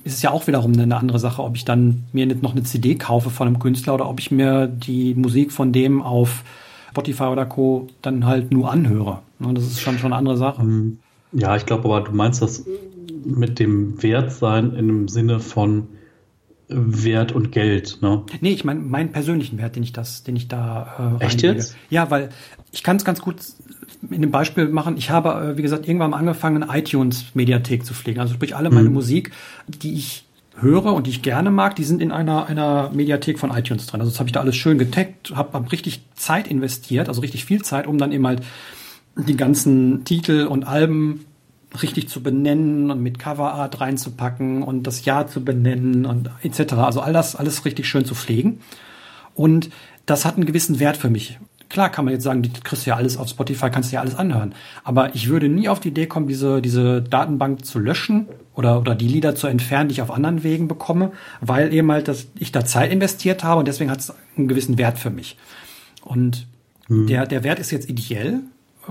[0.03, 2.63] ist es ja auch wiederum eine andere Sache, ob ich dann mir nicht noch eine
[2.63, 6.43] CD kaufe von einem Künstler oder ob ich mir die Musik von dem auf
[6.89, 7.87] Spotify oder Co.
[8.01, 9.19] dann halt nur anhöre.
[9.39, 10.63] Ne, das ist schon schon eine andere Sache.
[10.63, 10.99] Mhm.
[11.31, 12.65] Ja, ich glaube aber, du meinst das
[13.23, 15.87] mit dem Wertsein in dem Sinne von
[16.69, 18.23] Wert und Geld, ne?
[18.41, 21.75] Nee, ich meine meinen persönlichen Wert, den ich das, den ich da äh, Echt jetzt?
[21.89, 22.29] Ja, weil
[22.71, 23.37] ich kann es ganz gut
[24.09, 24.95] in dem Beispiel machen.
[24.95, 28.19] Ich habe, äh, wie gesagt, irgendwann angefangen, iTunes-Mediathek zu pflegen.
[28.19, 28.93] Also sprich alle meine mhm.
[28.93, 29.31] Musik,
[29.67, 30.25] die ich
[30.61, 34.01] höre und die ich gerne mag, die sind in einer, einer Mediathek von iTunes drin.
[34.01, 37.45] Also das habe ich da alles schön getaggt, habe hab richtig Zeit investiert, also richtig
[37.45, 38.43] viel Zeit, um dann eben halt
[39.15, 41.25] die ganzen Titel und Alben
[41.81, 46.73] richtig zu benennen und mit Coverart reinzupacken und das Jahr zu benennen und etc.
[46.73, 48.61] Also all das alles richtig schön zu pflegen.
[49.35, 49.69] Und
[50.05, 51.39] das hat einen gewissen Wert für mich.
[51.69, 54.15] Klar kann man jetzt sagen, du kriegst ja alles auf Spotify, kannst du ja alles
[54.15, 54.55] anhören.
[54.83, 58.95] Aber ich würde nie auf die Idee kommen, diese, diese Datenbank zu löschen oder, oder
[58.95, 62.51] die Lieder zu entfernen, die ich auf anderen Wegen bekomme, weil eben halt, dass ich
[62.51, 65.37] da Zeit investiert habe und deswegen hat es einen gewissen Wert für mich.
[66.01, 66.47] Und
[66.87, 67.05] mhm.
[67.05, 68.39] der, der Wert ist jetzt ideell,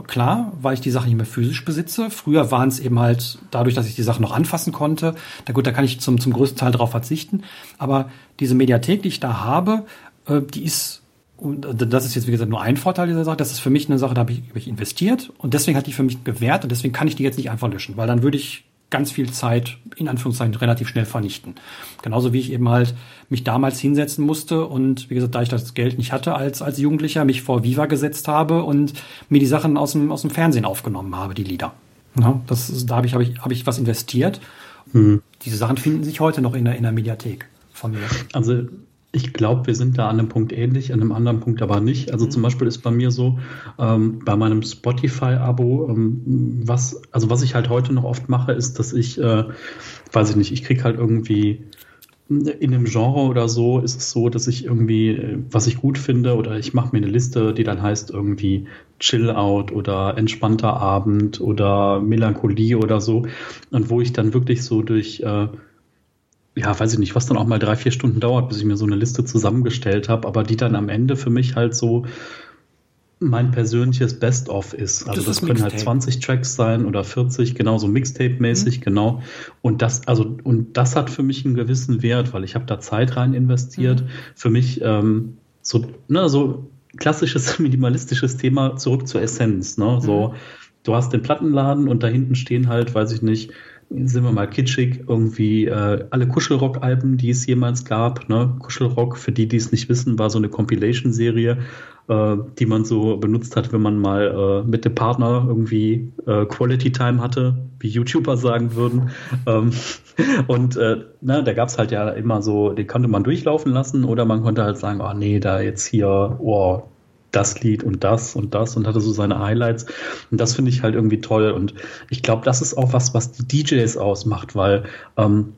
[0.06, 2.10] klar, weil ich die Sache nicht mehr physisch besitze.
[2.10, 5.14] Früher waren es eben halt dadurch, dass ich die Sache noch anfassen konnte.
[5.44, 7.42] Da gut, da kann ich zum, zum größten Teil darauf verzichten.
[7.78, 9.84] Aber diese Mediathek, die ich da habe,
[10.26, 11.02] äh, die ist
[11.38, 13.36] und das ist jetzt, wie gesagt, nur ein Vorteil dieser Sache.
[13.36, 15.86] Das ist für mich eine Sache, da habe ich, hab ich investiert und deswegen hat
[15.86, 18.22] die für mich gewährt und deswegen kann ich die jetzt nicht einfach löschen, weil dann
[18.22, 21.54] würde ich ganz viel Zeit in Anführungszeichen relativ schnell vernichten.
[22.02, 22.94] Genauso wie ich eben halt
[23.28, 26.78] mich damals hinsetzen musste und wie gesagt, da ich das Geld nicht hatte als, als
[26.78, 28.94] Jugendlicher, mich vor Viva gesetzt habe und
[29.28, 31.74] mir die Sachen aus dem, aus dem Fernsehen aufgenommen habe, die Lieder.
[32.18, 34.40] Ja, das ist, da habe ich, hab ich, hab ich was investiert
[34.92, 35.22] hm.
[35.42, 38.00] diese Sachen finden sich heute noch in der, in der Mediathek von mir.
[38.32, 38.64] Also
[39.10, 42.12] ich glaube, wir sind da an einem Punkt ähnlich, an einem anderen Punkt aber nicht.
[42.12, 42.30] Also mhm.
[42.30, 43.38] zum Beispiel ist bei mir so,
[43.78, 48.78] ähm, bei meinem Spotify-Abo, ähm, was, also was ich halt heute noch oft mache, ist,
[48.78, 49.44] dass ich, äh,
[50.12, 51.64] weiß ich nicht, ich kriege halt irgendwie
[52.28, 55.96] in einem Genre oder so ist es so, dass ich irgendwie, äh, was ich gut
[55.96, 58.66] finde, oder ich mache mir eine Liste, die dann heißt irgendwie
[59.00, 63.26] Chill Out oder entspannter Abend oder Melancholie oder so.
[63.70, 65.48] Und wo ich dann wirklich so durch äh,
[66.58, 68.76] ja, weiß ich nicht, was dann auch mal drei, vier Stunden dauert, bis ich mir
[68.76, 72.04] so eine Liste zusammengestellt habe, aber die dann am Ende für mich halt so
[73.20, 75.08] mein persönliches Best-of ist.
[75.08, 78.84] Also das, das können halt 20 Tracks sein oder 40, genauso Mixtape-mäßig, mhm.
[78.84, 79.22] genau.
[79.60, 82.78] Und das, also, und das hat für mich einen gewissen Wert, weil ich habe da
[82.78, 84.02] Zeit rein investiert.
[84.02, 84.08] Mhm.
[84.34, 89.78] Für mich ähm, so, ne, so klassisches minimalistisches Thema zurück zur Essenz.
[89.78, 90.00] Ne?
[90.00, 90.34] So, mhm.
[90.84, 93.52] du hast den Plattenladen und da hinten stehen halt, weiß ich nicht,
[93.90, 98.28] sind wir mal kitschig, irgendwie äh, alle Kuschelrock-Alben, die es jemals gab.
[98.28, 98.54] Ne?
[98.58, 101.58] Kuschelrock, für die, die es nicht wissen, war so eine Compilation-Serie,
[102.08, 106.44] äh, die man so benutzt hat, wenn man mal äh, mit dem Partner irgendwie äh,
[106.44, 109.10] Quality Time hatte, wie YouTuber sagen würden.
[109.46, 109.70] Ähm,
[110.46, 114.04] und äh, na, da gab es halt ja immer so, den konnte man durchlaufen lassen
[114.04, 116.82] oder man konnte halt sagen, oh nee, da jetzt hier, oh,
[117.30, 119.86] das Lied und das und das und hatte so seine Highlights.
[120.30, 121.50] Und das finde ich halt irgendwie toll.
[121.50, 121.74] Und
[122.10, 124.84] ich glaube, das ist auch was, was die DJs ausmacht, weil
[125.16, 125.54] ähm,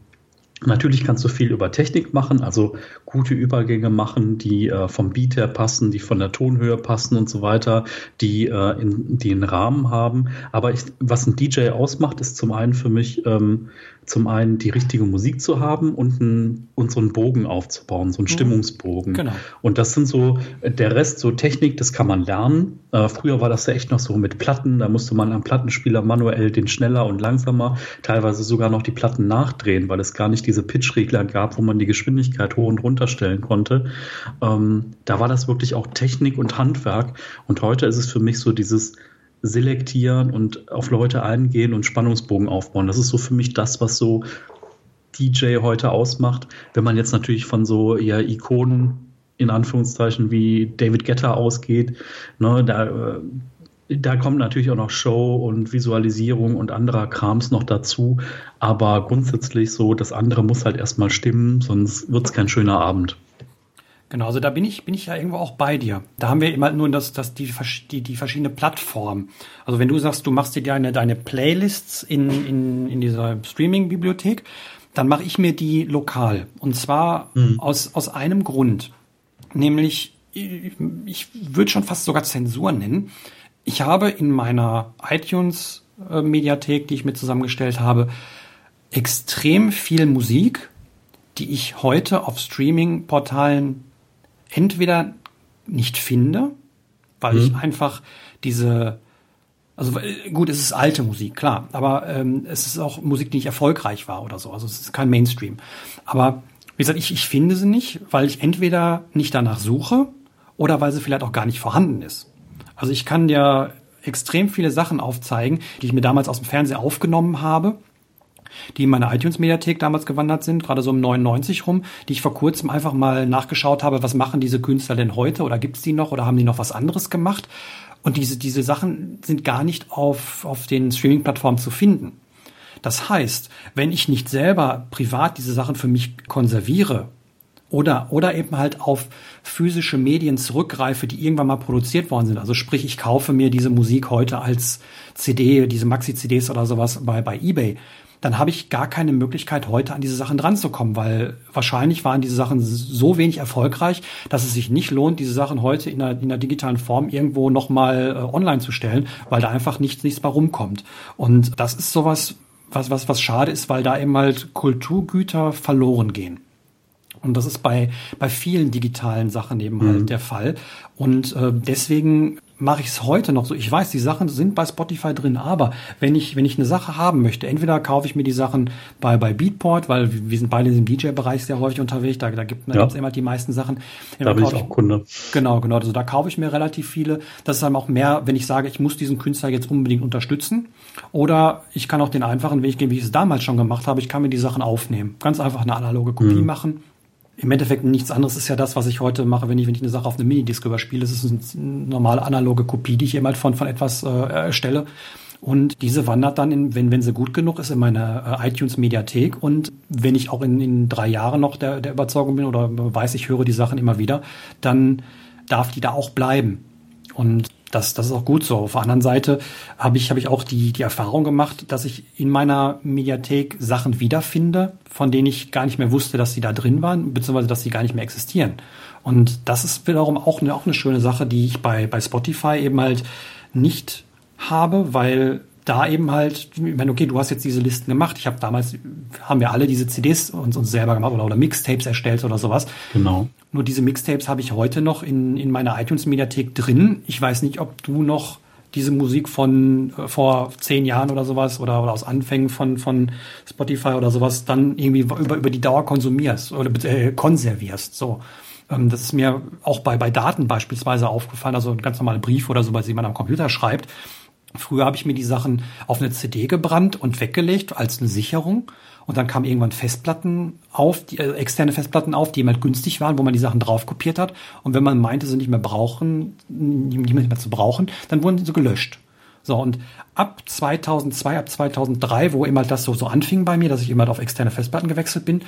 [0.66, 5.36] Natürlich kannst du viel über Technik machen, also gute Übergänge machen, die äh, vom Beat
[5.36, 7.84] her passen, die von der Tonhöhe passen und so weiter,
[8.20, 10.26] die, äh, in, die einen Rahmen haben.
[10.52, 13.70] Aber ich, was ein DJ ausmacht, ist zum einen für mich ähm,
[14.04, 18.18] zum einen die richtige Musik zu haben und, ein, und so einen Bogen aufzubauen, so
[18.18, 18.28] einen mhm.
[18.28, 19.14] Stimmungsbogen.
[19.14, 19.32] Genau.
[19.62, 22.80] Und das sind so, der Rest, so Technik, das kann man lernen.
[22.92, 26.02] Äh, früher war das ja echt noch so mit Platten, da musste man am Plattenspieler
[26.02, 30.46] manuell den schneller und langsamer, teilweise sogar noch die Platten nachdrehen, weil es gar nicht
[30.46, 33.86] diese Pitch-Regler gab, wo man die Geschwindigkeit hoch und runter stellen konnte.
[34.42, 37.18] Ähm, da war das wirklich auch Technik und Handwerk.
[37.46, 38.94] Und heute ist es für mich so dieses,
[39.42, 42.86] selektieren und auf Leute eingehen und Spannungsbogen aufbauen.
[42.86, 44.24] Das ist so für mich das, was so
[45.18, 46.46] DJ heute ausmacht.
[46.74, 49.09] Wenn man jetzt natürlich von so ja, Ikonen
[49.40, 51.96] in Anführungszeichen wie David Guetta ausgeht,
[52.38, 53.20] ne, da, äh,
[53.88, 58.18] da kommt natürlich auch noch Show und Visualisierung und anderer Krams noch dazu.
[58.60, 63.16] Aber grundsätzlich so, das andere muss halt erstmal stimmen, sonst wird es kein schöner Abend.
[64.10, 66.02] Genau, also da bin ich, bin ich ja irgendwo auch bei dir.
[66.18, 67.52] Da haben wir immer nur das, das, die,
[67.90, 69.30] die, die verschiedene Plattformen.
[69.64, 74.44] Also wenn du sagst, du machst dir deine, deine Playlists in, in, in dieser Streaming-Bibliothek,
[74.94, 76.46] dann mache ich mir die lokal.
[76.58, 77.60] Und zwar mhm.
[77.60, 78.90] aus, aus einem Grund.
[79.52, 83.10] Nämlich, ich, würde schon fast sogar Zensur nennen.
[83.64, 88.08] Ich habe in meiner iTunes-Mediathek, die ich mir zusammengestellt habe,
[88.90, 90.70] extrem viel Musik,
[91.38, 93.84] die ich heute auf Streaming-Portalen
[94.50, 95.14] entweder
[95.66, 96.50] nicht finde,
[97.20, 97.40] weil mhm.
[97.40, 98.02] ich einfach
[98.42, 98.98] diese,
[99.76, 99.98] also
[100.32, 104.08] gut, es ist alte Musik, klar, aber ähm, es ist auch Musik, die nicht erfolgreich
[104.08, 104.52] war oder so.
[104.52, 105.58] Also es ist kein Mainstream.
[106.04, 106.42] Aber
[106.80, 110.08] wie gesagt, ich, ich finde sie nicht, weil ich entweder nicht danach suche
[110.56, 112.32] oder weil sie vielleicht auch gar nicht vorhanden ist.
[112.74, 116.78] Also ich kann dir extrem viele Sachen aufzeigen, die ich mir damals aus dem Fernsehen
[116.78, 117.76] aufgenommen habe
[118.76, 122.34] die in meine iTunes-Mediathek damals gewandert sind, gerade so um 99 rum, die ich vor
[122.34, 126.10] kurzem einfach mal nachgeschaut habe, was machen diese Künstler denn heute oder gibt's die noch
[126.10, 127.48] oder haben die noch was anderes gemacht?
[128.02, 132.20] Und diese, diese Sachen sind gar nicht auf, auf den Streaming-Plattformen zu finden.
[132.82, 137.08] Das heißt, wenn ich nicht selber privat diese Sachen für mich konserviere
[137.70, 139.06] oder, oder eben halt auf
[139.42, 142.38] physische Medien zurückgreife, die irgendwann mal produziert worden sind.
[142.38, 144.80] Also sprich, ich kaufe mir diese Musik heute als
[145.14, 147.76] CD, diese Maxi-CDs oder sowas bei, bei eBay
[148.20, 152.34] dann habe ich gar keine Möglichkeit, heute an diese Sachen dranzukommen, weil wahrscheinlich waren diese
[152.34, 156.30] Sachen so wenig erfolgreich, dass es sich nicht lohnt, diese Sachen heute in einer, in
[156.30, 160.28] einer digitalen Form irgendwo nochmal äh, online zu stellen, weil da einfach nichts, nichts bei
[160.28, 160.84] rumkommt.
[161.16, 162.34] Und das ist sowas,
[162.70, 166.40] was, was, was schade ist, weil da eben halt Kulturgüter verloren gehen.
[167.22, 170.06] Und das ist bei, bei vielen digitalen Sachen eben halt mhm.
[170.06, 170.54] der Fall.
[170.96, 173.54] Und äh, deswegen mache ich es heute noch so.
[173.54, 176.96] Ich weiß, die Sachen sind bei Spotify drin, aber wenn ich, wenn ich eine Sache
[176.96, 178.70] haben möchte, entweder kaufe ich mir die Sachen
[179.00, 182.68] bei, bei Beatport, weil wir sind beide im DJ-Bereich sehr häufig unterwegs, da, da gibt
[182.68, 182.86] es ja.
[182.94, 183.80] immer die meisten Sachen.
[184.18, 185.04] Da bin ich auch Kunde.
[185.32, 185.76] Genau, genau.
[185.76, 187.20] Also da kaufe ich mir relativ viele.
[187.44, 190.68] Das ist dann auch mehr, wenn ich sage, ich muss diesen Künstler jetzt unbedingt unterstützen.
[191.12, 194.00] Oder ich kann auch den einfachen Weg gehen, wie ich es damals schon gemacht habe.
[194.00, 195.16] Ich kann mir die Sachen aufnehmen.
[195.18, 196.46] Ganz einfach eine analoge Kopie mhm.
[196.46, 196.82] machen
[197.42, 199.80] im Endeffekt nichts anderes ist ja das, was ich heute mache, wenn ich, wenn ich
[199.80, 201.04] eine Sache auf eine Minidisc überspiele.
[201.04, 201.24] Es ist
[201.56, 204.84] eine normale analoge Kopie, die ich eben halt von, von etwas äh, erstelle.
[205.40, 209.42] Und diese wandert dann, in, wenn, wenn sie gut genug ist, in meine äh, iTunes-Mediathek.
[209.42, 213.14] Und wenn ich auch in, in drei Jahren noch der, der Überzeugung bin oder weiß,
[213.14, 214.20] ich höre die Sachen immer wieder,
[214.60, 215.00] dann
[215.48, 216.62] darf die da auch bleiben.
[217.14, 218.58] Und das, das ist auch gut so.
[218.58, 219.38] Auf der anderen Seite
[219.78, 224.00] habe ich, habe ich auch die, die Erfahrung gemacht, dass ich in meiner Mediathek Sachen
[224.00, 227.62] wiederfinde, von denen ich gar nicht mehr wusste, dass sie da drin waren, beziehungsweise dass
[227.62, 228.54] sie gar nicht mehr existieren.
[229.02, 232.58] Und das ist wiederum auch eine, auch eine schöne Sache, die ich bei, bei Spotify
[232.58, 233.04] eben halt
[233.52, 234.04] nicht
[234.38, 238.18] habe, weil da eben halt, ich meine, okay, du hast jetzt diese Listen gemacht.
[238.18, 238.74] Ich habe damals,
[239.22, 242.66] haben wir alle diese CDs uns, uns selber gemacht oder, oder Mixtapes erstellt oder sowas.
[242.92, 243.28] Genau.
[243.52, 247.04] Nur diese Mixtapes habe ich heute noch in, in meiner iTunes-Mediathek drin.
[247.06, 248.40] Ich weiß nicht, ob du noch
[248.74, 253.12] diese Musik von äh, vor zehn Jahren oder sowas oder, oder aus Anfängen von, von
[253.48, 257.94] Spotify oder sowas dann irgendwie über, über die Dauer konsumierst oder äh, konservierst.
[257.94, 258.20] So.
[258.68, 262.50] Ähm, das ist mir auch bei, bei Daten beispielsweise aufgefallen, also ein ganz normaler Brief
[262.50, 263.88] oder so, die man am Computer schreibt.
[264.56, 268.70] Früher habe ich mir die Sachen auf eine CD gebrannt und weggelegt als eine Sicherung.
[269.06, 273.18] Und dann kamen irgendwann Festplatten auf, die, äh, externe Festplatten auf, die immer günstig waren,
[273.18, 274.34] wo man die Sachen drauf kopiert hat.
[274.62, 278.52] Und wenn man meinte, sie nicht mehr brauchen, nicht mehr zu brauchen, dann wurden sie
[278.52, 278.98] gelöscht.
[279.42, 279.78] So, und
[280.14, 284.08] ab 2002, ab 2003, wo immer das so, so anfing bei mir, dass ich immer
[284.08, 285.42] auf externe Festplatten gewechselt bin,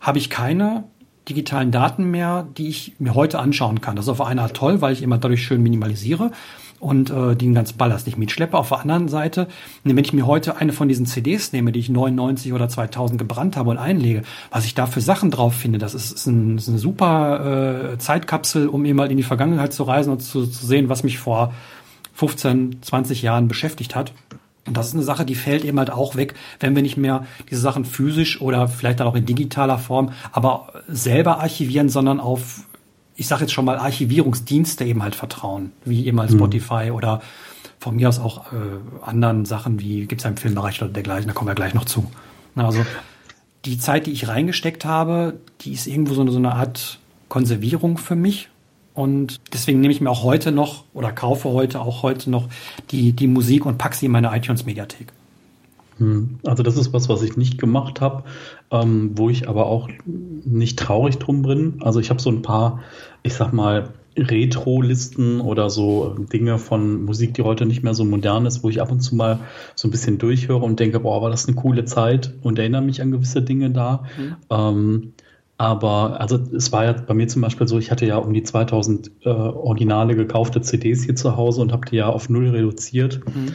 [0.00, 0.84] habe ich keine
[1.28, 3.96] digitalen Daten mehr, die ich mir heute anschauen kann.
[3.96, 6.32] Das ist auf einer Art toll, weil ich immer dadurch schön minimalisiere
[6.80, 8.56] und äh, den ganzen Ballast nicht mitschleppe.
[8.56, 9.46] Auf der anderen Seite,
[9.84, 13.56] wenn ich mir heute eine von diesen CDs nehme, die ich 99 oder 2000 gebrannt
[13.56, 16.68] habe und einlege, was ich da für Sachen drauf finde, das ist, ist, ein, ist
[16.68, 20.66] eine super äh, Zeitkapsel, um eben mal in die Vergangenheit zu reisen und zu, zu
[20.66, 21.52] sehen, was mich vor
[22.14, 24.12] 15, 20 Jahren beschäftigt hat.
[24.66, 27.26] Und das ist eine Sache, die fällt eben halt auch weg, wenn wir nicht mehr
[27.50, 32.66] diese Sachen physisch oder vielleicht dann auch in digitaler Form, aber selber archivieren, sondern auf
[33.20, 36.38] ich sage jetzt schon mal, Archivierungsdienste eben halt vertrauen, wie eben halt mhm.
[36.38, 37.20] Spotify oder
[37.78, 38.56] von mir aus auch äh,
[39.02, 42.10] anderen Sachen wie gibt es einen Filmbereich oder dergleichen, da kommen wir gleich noch zu.
[42.56, 42.84] Also
[43.66, 47.98] die Zeit, die ich reingesteckt habe, die ist irgendwo so eine, so eine Art Konservierung
[47.98, 48.48] für mich.
[48.94, 52.48] Und deswegen nehme ich mir auch heute noch oder kaufe heute auch heute noch
[52.90, 55.12] die, die Musik und packe sie in meine iTunes-Mediathek.
[56.00, 56.38] Hm.
[56.44, 58.24] Also das ist was, was ich nicht gemacht habe,
[58.70, 61.82] ähm, wo ich aber auch nicht traurig drum bin.
[61.82, 62.80] Also ich habe so ein paar,
[63.22, 68.44] ich sag mal, Retro-Listen oder so Dinge von Musik, die heute nicht mehr so modern
[68.44, 69.40] ist, wo ich ab und zu mal
[69.74, 73.00] so ein bisschen durchhöre und denke, boah, war das eine coole Zeit und erinnere mich
[73.00, 74.04] an gewisse Dinge da.
[74.18, 74.36] Mhm.
[74.50, 75.12] Ähm,
[75.58, 78.42] aber also es war ja bei mir zum Beispiel so, ich hatte ja um die
[78.42, 83.20] 2000 äh, originale gekaufte CDs hier zu Hause und habe die ja auf null reduziert.
[83.26, 83.52] Mhm.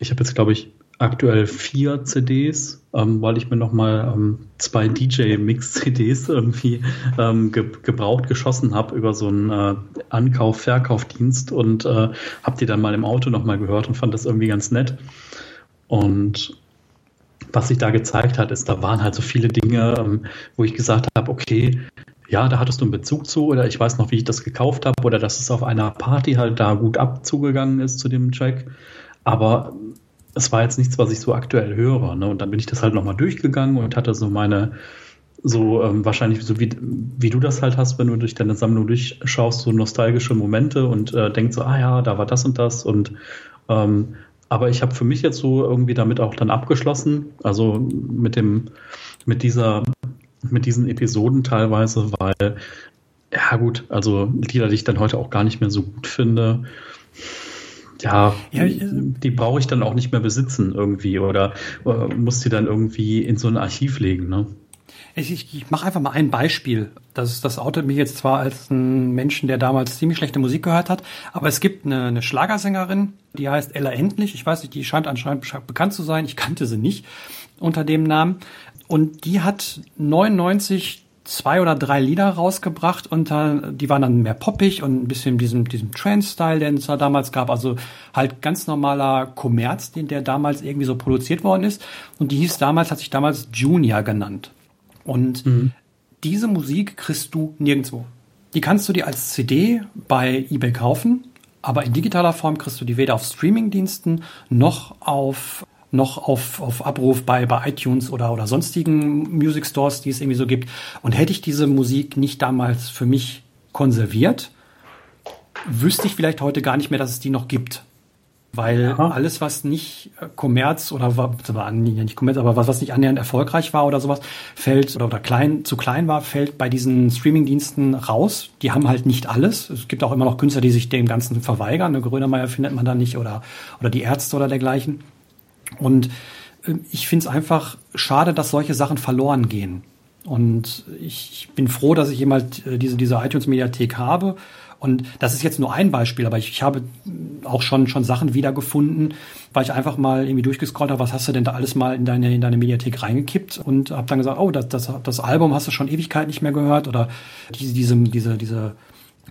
[0.00, 4.88] Ich habe jetzt, glaube ich, aktuell vier CDs, ähm, weil ich mir nochmal ähm, zwei
[4.88, 6.82] DJ-Mix-CDs irgendwie
[7.16, 9.74] ähm, ge gebraucht geschossen habe über so einen äh,
[10.10, 12.08] Ankauf-Verkaufdienst und äh,
[12.42, 14.98] habe die dann mal im Auto nochmal gehört und fand das irgendwie ganz nett.
[15.86, 16.58] Und
[17.52, 20.74] was sich da gezeigt hat, ist, da waren halt so viele Dinge, ähm, wo ich
[20.74, 21.80] gesagt habe, okay,
[22.28, 24.84] ja, da hattest du einen Bezug zu oder ich weiß noch, wie ich das gekauft
[24.84, 28.66] habe oder dass es auf einer Party halt da gut abzugegangen ist zu dem Track.
[29.24, 29.72] Aber
[30.34, 32.14] es war jetzt nichts, was ich so aktuell höre.
[32.14, 32.26] Ne?
[32.26, 34.72] Und dann bin ich das halt nochmal durchgegangen und hatte so meine,
[35.42, 38.86] so ähm, wahrscheinlich so wie, wie du das halt hast, wenn du durch deine Sammlung
[38.86, 42.84] durchschaust, so nostalgische Momente und äh, denkst so, ah ja, da war das und das
[42.84, 43.12] und
[43.68, 44.16] ähm,
[44.48, 48.70] aber ich habe für mich jetzt so irgendwie damit auch dann abgeschlossen, also mit dem,
[49.26, 49.82] mit dieser,
[50.42, 52.56] mit diesen Episoden teilweise, weil,
[53.32, 56.64] ja gut, also Lieder, die ich dann heute auch gar nicht mehr so gut finde,
[58.02, 61.52] ja, ja ich, die brauche ich dann auch nicht mehr besitzen irgendwie oder,
[61.84, 64.46] oder muss die dann irgendwie in so ein Archiv legen, ne?
[65.14, 66.90] Ich, ich, ich mache einfach mal ein Beispiel.
[67.12, 70.90] Das, das outet mich jetzt zwar als ein Menschen, der damals ziemlich schlechte Musik gehört
[70.90, 74.34] hat, aber es gibt eine, eine Schlagersängerin, die heißt Ella Endlich.
[74.34, 76.24] Ich weiß nicht, die scheint anscheinend bekannt zu sein.
[76.24, 77.04] Ich kannte sie nicht
[77.58, 78.36] unter dem Namen.
[78.86, 84.82] Und die hat 99 zwei oder drei Lieder rausgebracht und die waren dann mehr poppig
[84.82, 87.50] und ein bisschen diesem, diesem Trance-Style, den es da damals gab.
[87.50, 87.76] Also
[88.14, 91.84] halt ganz normaler Kommerz, den der damals irgendwie so produziert worden ist.
[92.18, 94.52] Und die hieß damals, hat sich damals Junior genannt.
[95.04, 95.72] Und mhm.
[96.24, 98.06] diese Musik kriegst du nirgendwo.
[98.54, 101.24] Die kannst du dir als CD bei eBay kaufen,
[101.60, 106.84] aber in digitaler Form kriegst du die weder auf Streamingdiensten noch auf noch auf, auf
[106.84, 110.68] Abruf bei, bei iTunes oder, oder sonstigen Music Stores, die es irgendwie so gibt.
[111.02, 114.50] Und hätte ich diese Musik nicht damals für mich konserviert,
[115.66, 117.84] wüsste ich vielleicht heute gar nicht mehr, dass es die noch gibt.
[118.54, 119.10] Weil ja.
[119.10, 123.74] alles, was nicht äh, Kommerz oder war nicht Kommerz, aber was, was nicht annähernd erfolgreich
[123.74, 124.20] war oder sowas,
[124.54, 128.48] fällt oder, oder klein, zu klein war, fällt bei diesen Streamingdiensten raus.
[128.62, 129.68] Die haben halt nicht alles.
[129.68, 131.94] Es gibt auch immer noch Künstler, die sich dem Ganzen verweigern.
[131.94, 133.42] Eine Grönemeyer findet man da nicht oder,
[133.80, 135.00] oder die Ärzte oder dergleichen.
[135.78, 136.10] Und
[136.66, 139.82] äh, ich finde es einfach schade, dass solche Sachen verloren gehen.
[140.24, 144.36] Und ich bin froh, dass ich jemals äh, diese, diese iTunes-Mediathek habe
[144.80, 146.82] und das ist jetzt nur ein Beispiel, aber ich, ich habe
[147.42, 149.14] auch schon, schon Sachen wiedergefunden,
[149.52, 152.04] weil ich einfach mal irgendwie durchgescrollt habe, was hast du denn da alles mal in
[152.04, 155.66] deine, in deine Mediathek reingekippt und habe dann gesagt, oh, das, das, das Album hast
[155.66, 157.08] du schon Ewigkeit nicht mehr gehört oder
[157.58, 158.72] diese, diese, diese, diese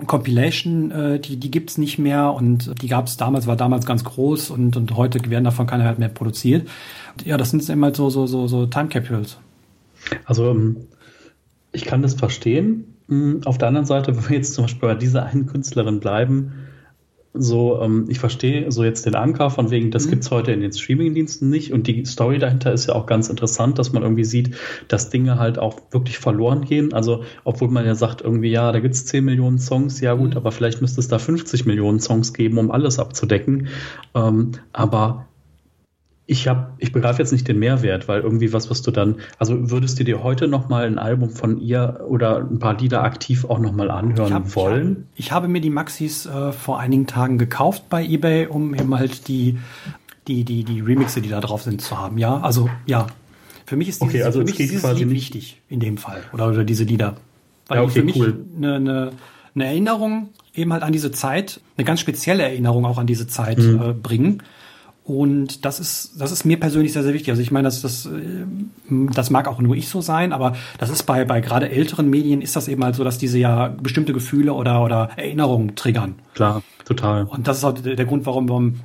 [0.05, 4.51] Compilation, äh, die, die gibt's nicht mehr und die gab's damals, war damals ganz groß
[4.51, 6.67] und, und heute werden davon keine halt mehr produziert.
[7.13, 9.37] Und ja, das sind immer so, so, so, so Time Capsules.
[10.25, 10.77] Also ähm,
[11.71, 12.95] ich kann das verstehen.
[13.07, 16.51] Hm, auf der anderen Seite, wenn wir jetzt zum Beispiel bei dieser einen Künstlerin bleiben,
[17.41, 20.11] so, ähm, ich verstehe so jetzt den Anker von wegen, das mhm.
[20.11, 23.79] gibt's heute in den Streamingdiensten nicht und die Story dahinter ist ja auch ganz interessant,
[23.79, 24.55] dass man irgendwie sieht,
[24.87, 26.93] dass Dinge halt auch wirklich verloren gehen.
[26.93, 30.37] Also, obwohl man ja sagt, irgendwie, ja, da gibt's 10 Millionen Songs, ja gut, mhm.
[30.37, 33.67] aber vielleicht müsste es da 50 Millionen Songs geben, um alles abzudecken.
[34.15, 35.27] Ähm, aber
[36.29, 39.71] ich habe, ich begreife jetzt nicht den Mehrwert, weil irgendwie was, was du dann, also
[39.71, 43.45] würdest du dir heute noch mal ein Album von ihr oder ein paar Lieder aktiv
[43.45, 44.89] auch noch mal anhören ich hab, wollen?
[44.91, 48.75] Ich, hab, ich, habe mir die Maxis äh, vor einigen Tagen gekauft bei eBay, um
[48.75, 49.57] eben halt die
[50.27, 52.17] die die die Remixe, die da drauf sind, zu haben.
[52.17, 53.07] Ja, also ja,
[53.65, 56.23] für mich ist dieses, okay, also für mich ist dieses Lied wichtig in dem Fall
[56.33, 57.15] oder oder diese Lieder,
[57.67, 58.45] weil ja, okay, für mich cool.
[58.57, 59.11] eine, eine,
[59.55, 63.59] eine Erinnerung eben halt an diese Zeit, eine ganz spezielle Erinnerung auch an diese Zeit
[63.59, 63.81] mhm.
[63.81, 64.43] äh, bringen
[65.07, 67.29] und das ist, das ist mir persönlich sehr, sehr wichtig.
[67.29, 68.45] Also ich meine, das, das, äh,
[68.89, 72.41] das mag auch nur ich so sein, aber das ist bei, bei gerade älteren Medien
[72.41, 76.15] ist das eben halt so, dass diese ja bestimmte Gefühle oder, oder Erinnerungen triggern.
[76.33, 77.23] Klar, total.
[77.23, 78.81] Und das ist auch der Grund, warum, warum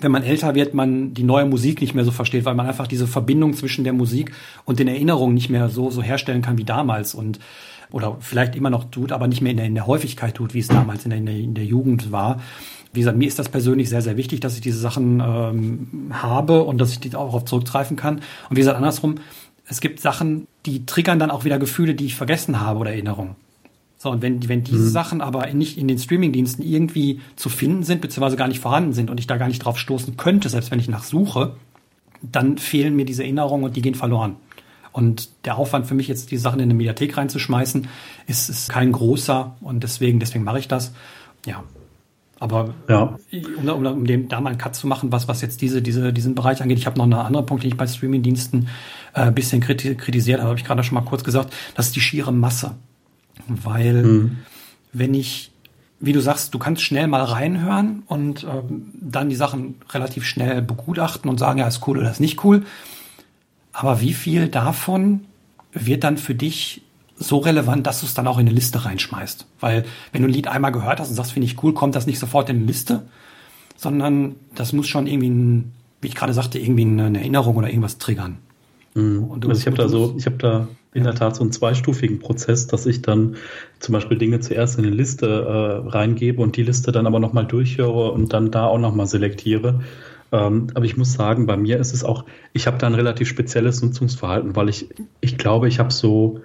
[0.00, 2.88] wenn man älter wird, man die neue Musik nicht mehr so versteht, weil man einfach
[2.88, 4.32] diese Verbindung zwischen der Musik
[4.64, 7.38] und den Erinnerungen nicht mehr so, so herstellen kann wie damals und
[7.92, 10.60] oder vielleicht immer noch tut, aber nicht mehr in der, in der Häufigkeit tut, wie
[10.60, 12.40] es damals in der, in der, in der Jugend war.
[12.92, 16.62] Wie gesagt, mir ist das persönlich sehr, sehr wichtig, dass ich diese Sachen ähm, habe
[16.64, 18.16] und dass ich die auch auf zurückgreifen kann.
[18.16, 19.16] Und wie gesagt, andersrum,
[19.66, 23.36] es gibt Sachen, die triggern dann auch wieder Gefühle, die ich vergessen habe oder Erinnerungen.
[23.96, 24.88] So, und wenn, wenn diese mhm.
[24.88, 29.10] Sachen aber nicht in den Streamingdiensten irgendwie zu finden sind, beziehungsweise gar nicht vorhanden sind
[29.10, 31.54] und ich da gar nicht drauf stoßen könnte, selbst wenn ich nachsuche,
[32.20, 34.36] dann fehlen mir diese Erinnerungen und die gehen verloren.
[34.90, 37.88] Und der Aufwand für mich jetzt, die Sachen in eine Mediathek reinzuschmeißen,
[38.26, 40.92] ist, ist kein großer und deswegen, deswegen mache ich das.
[41.46, 41.62] Ja,
[42.42, 43.16] aber ja.
[43.56, 46.12] um, um, um dem, da mal einen Cut zu machen, was, was jetzt diese, diese,
[46.12, 48.68] diesen Bereich angeht, ich habe noch einen anderen Punkt, den ich bei Streamingdiensten
[49.14, 52.32] äh, bisschen kritisiert habe, habe ich gerade schon mal kurz gesagt, das ist die schiere
[52.32, 52.72] Masse.
[53.46, 54.38] Weil mhm.
[54.92, 55.52] wenn ich,
[56.00, 60.62] wie du sagst, du kannst schnell mal reinhören und ähm, dann die Sachen relativ schnell
[60.62, 62.64] begutachten und sagen, ja, ist cool oder ist nicht cool.
[63.72, 65.20] Aber wie viel davon
[65.72, 66.82] wird dann für dich
[67.22, 69.46] so relevant, dass du es dann auch in eine Liste reinschmeißt.
[69.60, 72.06] Weil wenn du ein Lied einmal gehört hast und sagst, finde ich cool, kommt das
[72.06, 73.02] nicht sofort in eine Liste,
[73.76, 77.98] sondern das muss schon irgendwie, ein, wie ich gerade sagte, irgendwie eine Erinnerung oder irgendwas
[77.98, 78.38] triggern.
[78.94, 79.30] Mhm.
[79.32, 82.66] also ich habe da so, ich habe da in der Tat so einen zweistufigen Prozess,
[82.66, 83.36] dass ich dann
[83.78, 87.46] zum Beispiel Dinge zuerst in eine Liste äh, reingebe und die Liste dann aber nochmal
[87.46, 89.80] durchhöre und dann da auch nochmal selektiere.
[90.32, 93.28] Ähm, aber ich muss sagen, bei mir ist es auch, ich habe da ein relativ
[93.28, 94.88] spezielles Nutzungsverhalten, weil ich,
[95.20, 96.40] ich glaube, ich habe so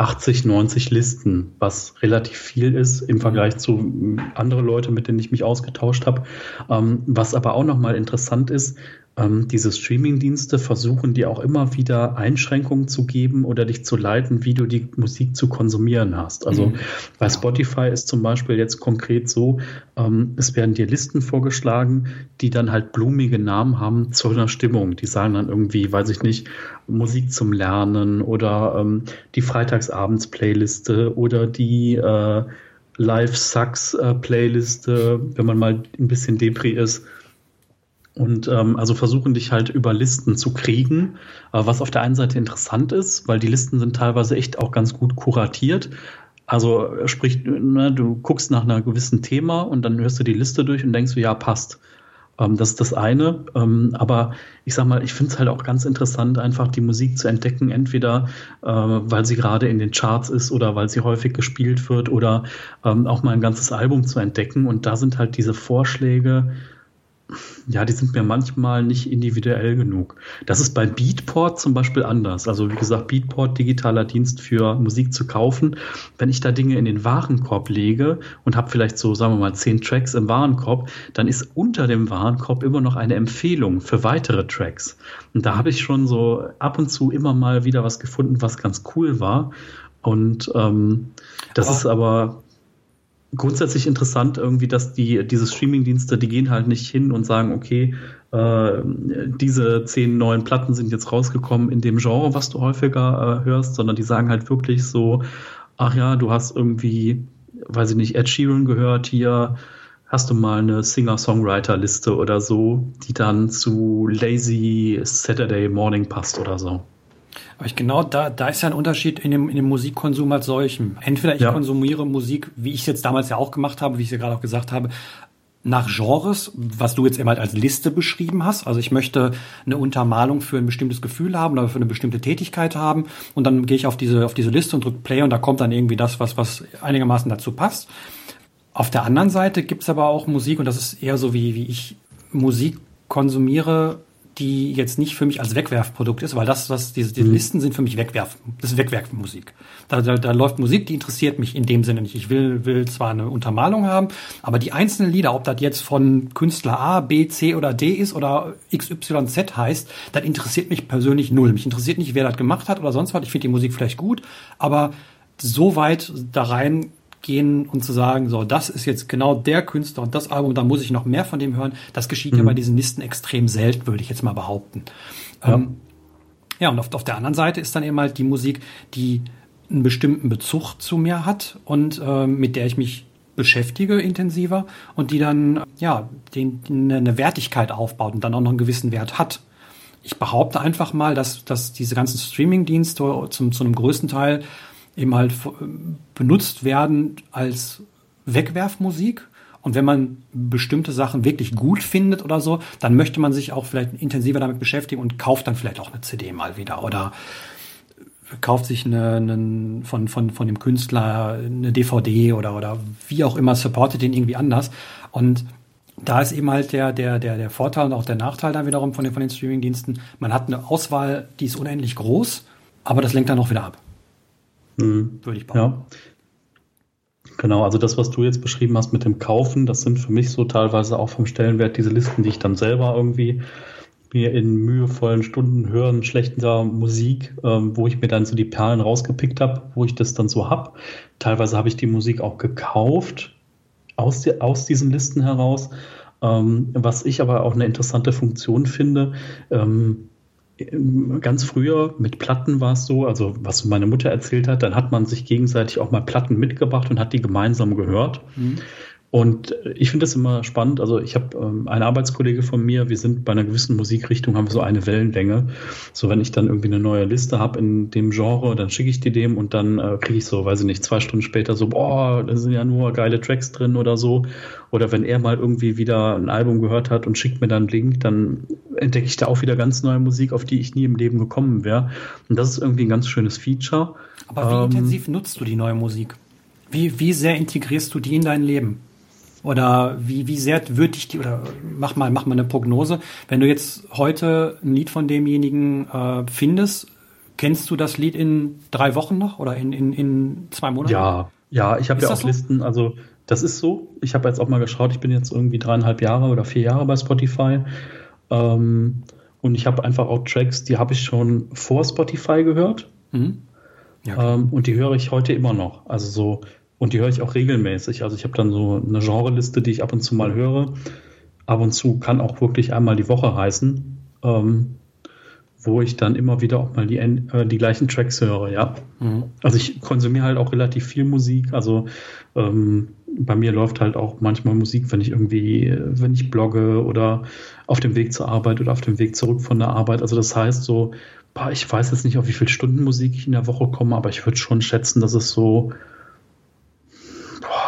[0.00, 5.30] 80, 90 Listen, was relativ viel ist im Vergleich zu anderen Leuten, mit denen ich
[5.30, 6.22] mich ausgetauscht habe.
[6.70, 8.78] Ähm, was aber auch nochmal interessant ist,
[9.16, 14.44] ähm, diese Streaming-Dienste versuchen dir auch immer wieder Einschränkungen zu geben oder dich zu leiten,
[14.44, 16.46] wie du die Musik zu konsumieren hast.
[16.46, 16.74] Also mhm.
[17.18, 19.58] bei Spotify ist zum Beispiel jetzt konkret so,
[19.96, 22.06] ähm, es werden dir Listen vorgeschlagen,
[22.40, 24.96] die dann halt blumige Namen haben zu einer Stimmung.
[24.96, 26.48] Die sagen dann irgendwie, weiß ich nicht,
[26.86, 29.02] Musik zum Lernen oder ähm,
[29.34, 32.44] die Freitagsabends-Playliste oder die äh,
[32.96, 37.04] Live Sucks äh, wenn man mal ein bisschen Depri ist.
[38.14, 41.16] Und ähm, also versuchen dich halt über Listen zu kriegen,
[41.52, 44.72] äh, was auf der einen Seite interessant ist, weil die Listen sind teilweise echt auch
[44.72, 45.90] ganz gut kuratiert.
[46.46, 50.64] Also sprich, ne, du guckst nach einer gewissen Thema und dann hörst du die Liste
[50.64, 51.78] durch und denkst du, ja, passt.
[52.40, 53.44] Ähm, das ist das eine.
[53.54, 54.32] Ähm, aber
[54.64, 57.70] ich sag mal, ich finde es halt auch ganz interessant, einfach die Musik zu entdecken,
[57.70, 58.28] entweder
[58.62, 62.42] äh, weil sie gerade in den Charts ist oder weil sie häufig gespielt wird oder
[62.84, 64.66] ähm, auch mal ein ganzes Album zu entdecken.
[64.66, 66.50] Und da sind halt diese Vorschläge
[67.66, 70.16] ja, die sind mir manchmal nicht individuell genug.
[70.46, 72.48] Das ist bei Beatport zum Beispiel anders.
[72.48, 75.76] Also wie gesagt, Beatport, digitaler Dienst für Musik zu kaufen.
[76.18, 79.54] Wenn ich da Dinge in den Warenkorb lege und habe vielleicht so, sagen wir mal,
[79.54, 84.46] zehn Tracks im Warenkorb, dann ist unter dem Warenkorb immer noch eine Empfehlung für weitere
[84.46, 84.96] Tracks.
[85.34, 88.56] Und da habe ich schon so ab und zu immer mal wieder was gefunden, was
[88.56, 89.50] ganz cool war.
[90.02, 91.10] Und ähm,
[91.54, 92.42] das aber ist aber
[93.36, 97.94] grundsätzlich interessant irgendwie, dass die diese Streamingdienste, die gehen halt nicht hin und sagen, okay,
[98.32, 103.44] äh, diese zehn neuen Platten sind jetzt rausgekommen in dem Genre, was du häufiger äh,
[103.44, 105.22] hörst, sondern die sagen halt wirklich so,
[105.76, 107.24] ach ja, du hast irgendwie,
[107.66, 109.56] weiß ich nicht, Ed Sheeran gehört hier,
[110.06, 116.58] hast du mal eine Singer-Songwriter-Liste oder so, die dann zu Lazy Saturday Morning passt oder
[116.58, 116.82] so.
[117.58, 120.46] Aber ich genau, da, da ist ja ein Unterschied in dem, in dem Musikkonsum als
[120.46, 120.96] solchem.
[121.00, 121.52] Entweder ich ja.
[121.52, 124.18] konsumiere Musik, wie ich es jetzt damals ja auch gemacht habe, wie ich es ja
[124.18, 124.88] gerade auch gesagt habe,
[125.62, 128.66] nach Genres, was du jetzt eben halt als Liste beschrieben hast.
[128.66, 129.32] Also ich möchte
[129.66, 133.66] eine Untermalung für ein bestimmtes Gefühl haben oder für eine bestimmte Tätigkeit haben und dann
[133.66, 135.96] gehe ich auf diese, auf diese Liste und drücke Play und da kommt dann irgendwie
[135.96, 137.90] das, was, was einigermaßen dazu passt.
[138.72, 141.66] Auf der anderen Seite gibt's aber auch Musik und das ist eher so, wie, wie
[141.66, 141.96] ich
[142.32, 142.78] Musik
[143.08, 144.00] konsumiere,
[144.38, 147.32] die jetzt nicht für mich als Wegwerfprodukt ist, weil das, das diese, diese mhm.
[147.34, 149.52] Listen sind für mich Wegwerf, das ist Wegwerfmusik.
[149.88, 152.14] Da, da, da läuft Musik, die interessiert mich in dem Sinne nicht.
[152.14, 154.08] Ich will, will zwar eine Untermalung haben,
[154.42, 158.14] aber die einzelnen Lieder, ob das jetzt von Künstler A, B, C oder D ist
[158.14, 161.52] oder XYZ heißt, das interessiert mich persönlich null.
[161.52, 163.22] Mich interessiert nicht, wer das gemacht hat oder sonst was.
[163.22, 164.22] Ich finde die Musik vielleicht gut,
[164.58, 164.92] aber
[165.38, 166.92] so weit da rein
[167.22, 170.64] gehen und zu sagen, so, das ist jetzt genau der Künstler und das Album, da
[170.64, 171.72] muss ich noch mehr von dem hören.
[171.92, 172.38] Das geschieht mhm.
[172.38, 174.84] ja bei diesen Listen extrem selten, würde ich jetzt mal behaupten.
[175.44, 175.76] Ja, ähm,
[176.58, 178.60] ja und auf, auf der anderen Seite ist dann eben halt die Musik,
[178.94, 179.22] die
[179.70, 183.06] einen bestimmten Bezug zu mir hat und äh, mit der ich mich
[183.36, 184.66] beschäftige intensiver
[184.96, 189.18] und die dann ja den, eine Wertigkeit aufbaut und dann auch noch einen gewissen Wert
[189.18, 189.40] hat.
[190.02, 194.42] Ich behaupte einfach mal, dass, dass diese ganzen Streaming-Dienste zum, zu einem größten Teil
[194.96, 195.32] eben halt
[196.14, 197.82] benutzt werden als
[198.26, 199.26] Wegwerfmusik.
[199.62, 203.66] Und wenn man bestimmte Sachen wirklich gut findet oder so, dann möchte man sich auch
[203.66, 207.12] vielleicht intensiver damit beschäftigen und kauft dann vielleicht auch eine CD mal wieder oder
[208.40, 212.78] kauft sich eine, eine, von, von, von dem Künstler eine DVD oder, oder
[213.08, 214.70] wie auch immer, supportet den irgendwie anders.
[215.10, 215.44] Und
[216.02, 218.94] da ist eben halt der, der, der, der Vorteil und auch der Nachteil dann wiederum
[218.94, 220.00] von den, von den Streamingdiensten.
[220.18, 222.44] Man hat eine Auswahl, die ist unendlich groß,
[222.84, 223.76] aber das lenkt dann auch wieder ab.
[224.84, 225.20] Mhm.
[225.22, 225.86] Würde ich behaupten.
[225.90, 225.96] Ja.
[227.38, 230.30] Genau, also das, was du jetzt beschrieben hast mit dem Kaufen, das sind für mich
[230.30, 233.42] so teilweise auch vom Stellenwert diese Listen, die ich dann selber irgendwie
[234.12, 238.80] mir in mühevollen Stunden hören, schlechter Musik, ähm, wo ich mir dann so die Perlen
[238.80, 240.76] rausgepickt habe, wo ich das dann so hab.
[241.18, 243.34] Teilweise habe ich die Musik auch gekauft
[243.96, 245.70] aus, die, aus diesen Listen heraus.
[246.22, 249.12] Ähm, was ich aber auch eine interessante Funktion finde,
[249.50, 250.09] ähm,
[251.20, 254.92] ganz früher mit Platten war es so, also was meine Mutter erzählt hat, dann hat
[254.92, 258.20] man sich gegenseitig auch mal Platten mitgebracht und hat die gemeinsam gehört.
[258.36, 258.58] Mhm.
[259.12, 260.80] Und ich finde das immer spannend.
[260.80, 264.46] Also ich habe ähm, einen Arbeitskollege von mir, wir sind bei einer gewissen Musikrichtung, haben
[264.46, 265.48] wir so eine Wellenlänge.
[265.92, 269.00] So wenn ich dann irgendwie eine neue Liste habe in dem Genre, dann schicke ich
[269.00, 271.66] die dem und dann äh, kriege ich so, weiß ich nicht, zwei Stunden später so,
[271.66, 274.26] boah, da sind ja nur geile Tracks drin oder so.
[274.70, 277.68] Oder wenn er mal irgendwie wieder ein Album gehört hat und schickt mir dann einen
[277.68, 278.44] Link, dann
[278.76, 281.64] entdecke ich da auch wieder ganz neue Musik, auf die ich nie im Leben gekommen
[281.64, 281.90] wäre.
[282.28, 283.96] Und das ist irgendwie ein ganz schönes Feature.
[284.28, 286.14] Aber wie ähm, intensiv nutzt du die neue Musik?
[286.70, 288.78] Wie, wie sehr integrierst du die in dein Leben?
[289.42, 293.00] Oder wie, wie sehr würde ich die, oder mach mal, mach mal eine Prognose.
[293.28, 296.88] Wenn du jetzt heute ein Lied von demjenigen äh, findest,
[297.38, 300.92] kennst du das Lied in drei Wochen noch oder in, in, in zwei Monaten?
[300.92, 302.26] Ja, ja, ich habe ja auch so?
[302.26, 303.88] Listen, also das ist so.
[304.02, 306.84] Ich habe jetzt auch mal geschaut, ich bin jetzt irgendwie dreieinhalb Jahre oder vier Jahre
[306.84, 307.60] bei Spotify.
[308.30, 309.02] Ähm,
[309.40, 312.88] und ich habe einfach auch Tracks, die habe ich schon vor Spotify gehört.
[313.12, 313.42] Mhm.
[314.04, 314.34] Ja, okay.
[314.34, 315.86] ähm, und die höre ich heute immer noch.
[315.86, 316.40] Also so
[316.80, 318.02] und die höre ich auch regelmäßig.
[318.02, 320.72] Also ich habe dann so eine Genreliste, die ich ab und zu mal höre.
[321.44, 324.76] Ab und zu kann auch wirklich einmal die Woche heißen, ähm,
[325.58, 328.76] wo ich dann immer wieder auch mal die, äh, die gleichen Tracks höre, ja.
[328.98, 329.24] Mhm.
[329.42, 331.52] Also ich konsumiere halt auch relativ viel Musik.
[331.52, 331.84] Also
[332.34, 337.24] ähm, bei mir läuft halt auch manchmal Musik, wenn ich irgendwie, wenn ich blogge oder
[337.66, 340.00] auf dem Weg zur Arbeit oder auf dem Weg zurück von der Arbeit.
[340.00, 340.92] Also das heißt so,
[341.52, 344.08] ich weiß jetzt nicht, auf wie viele Stunden Musik ich in der Woche komme, aber
[344.08, 345.74] ich würde schon schätzen, dass es so